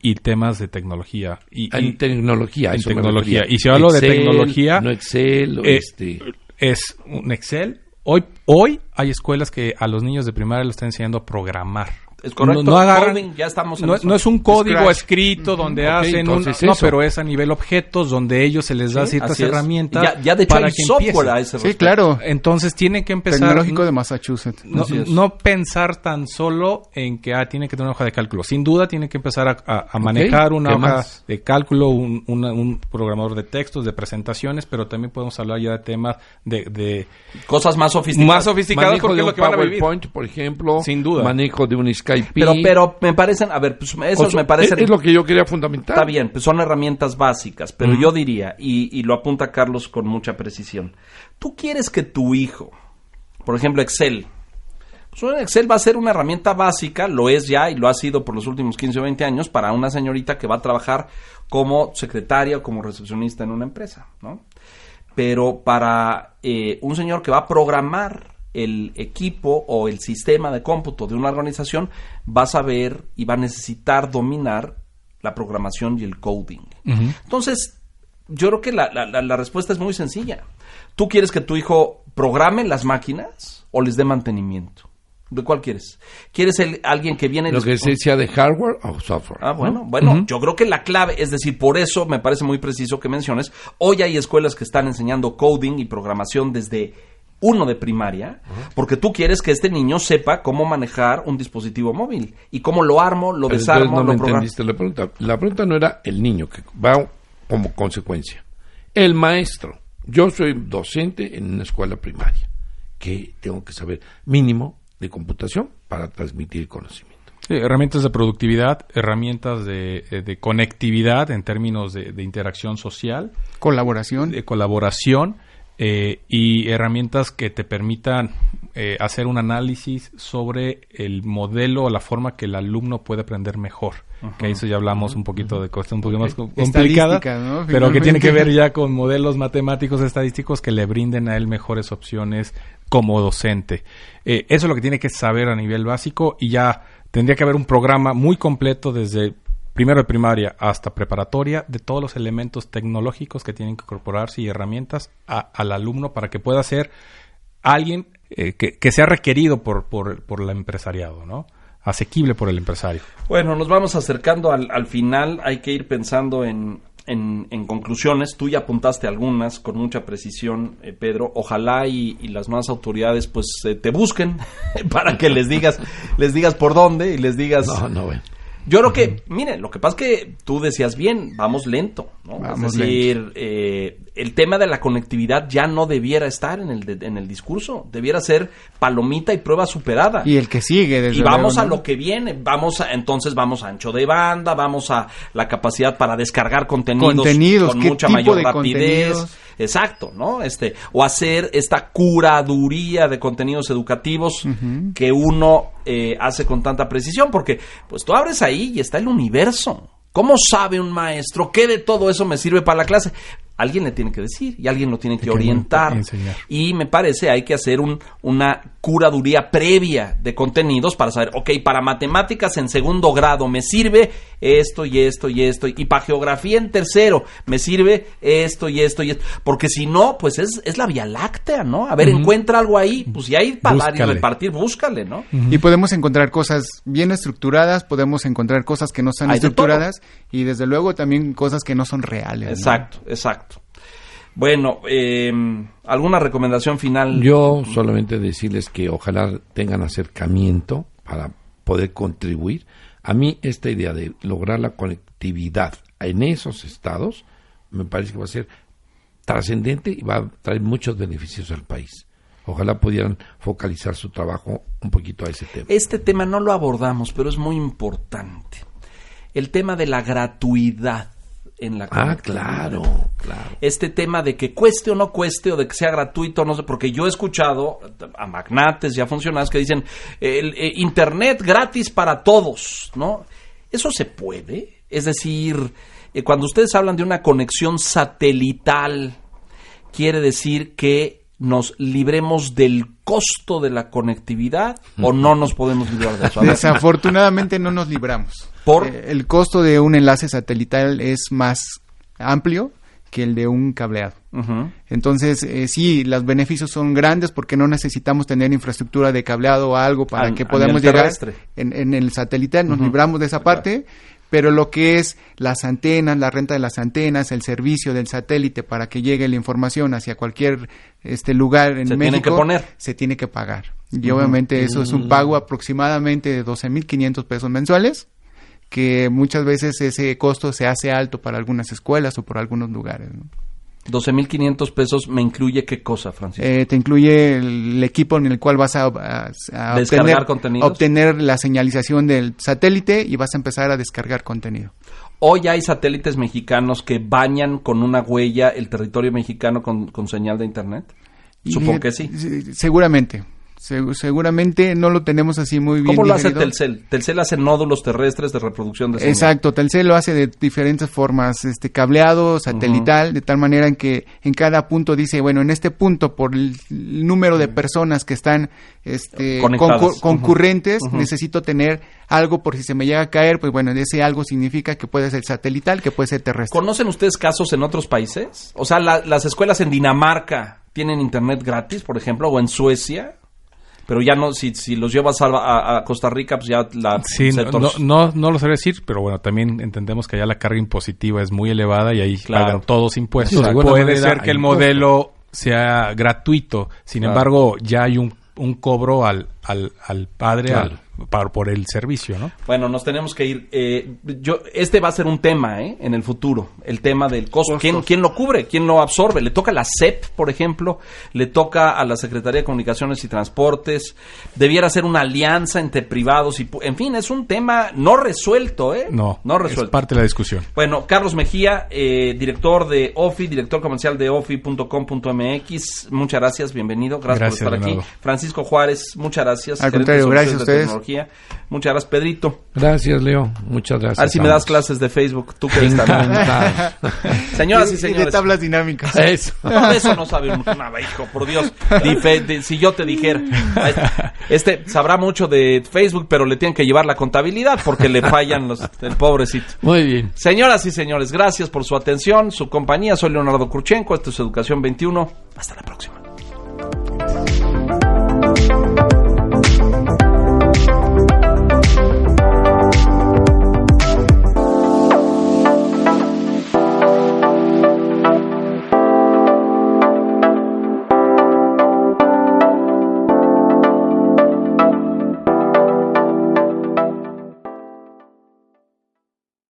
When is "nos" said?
163.56-163.68, 291.42-291.74, 295.34-295.54, 297.70-297.88, 312.66-312.80, 402.68-402.84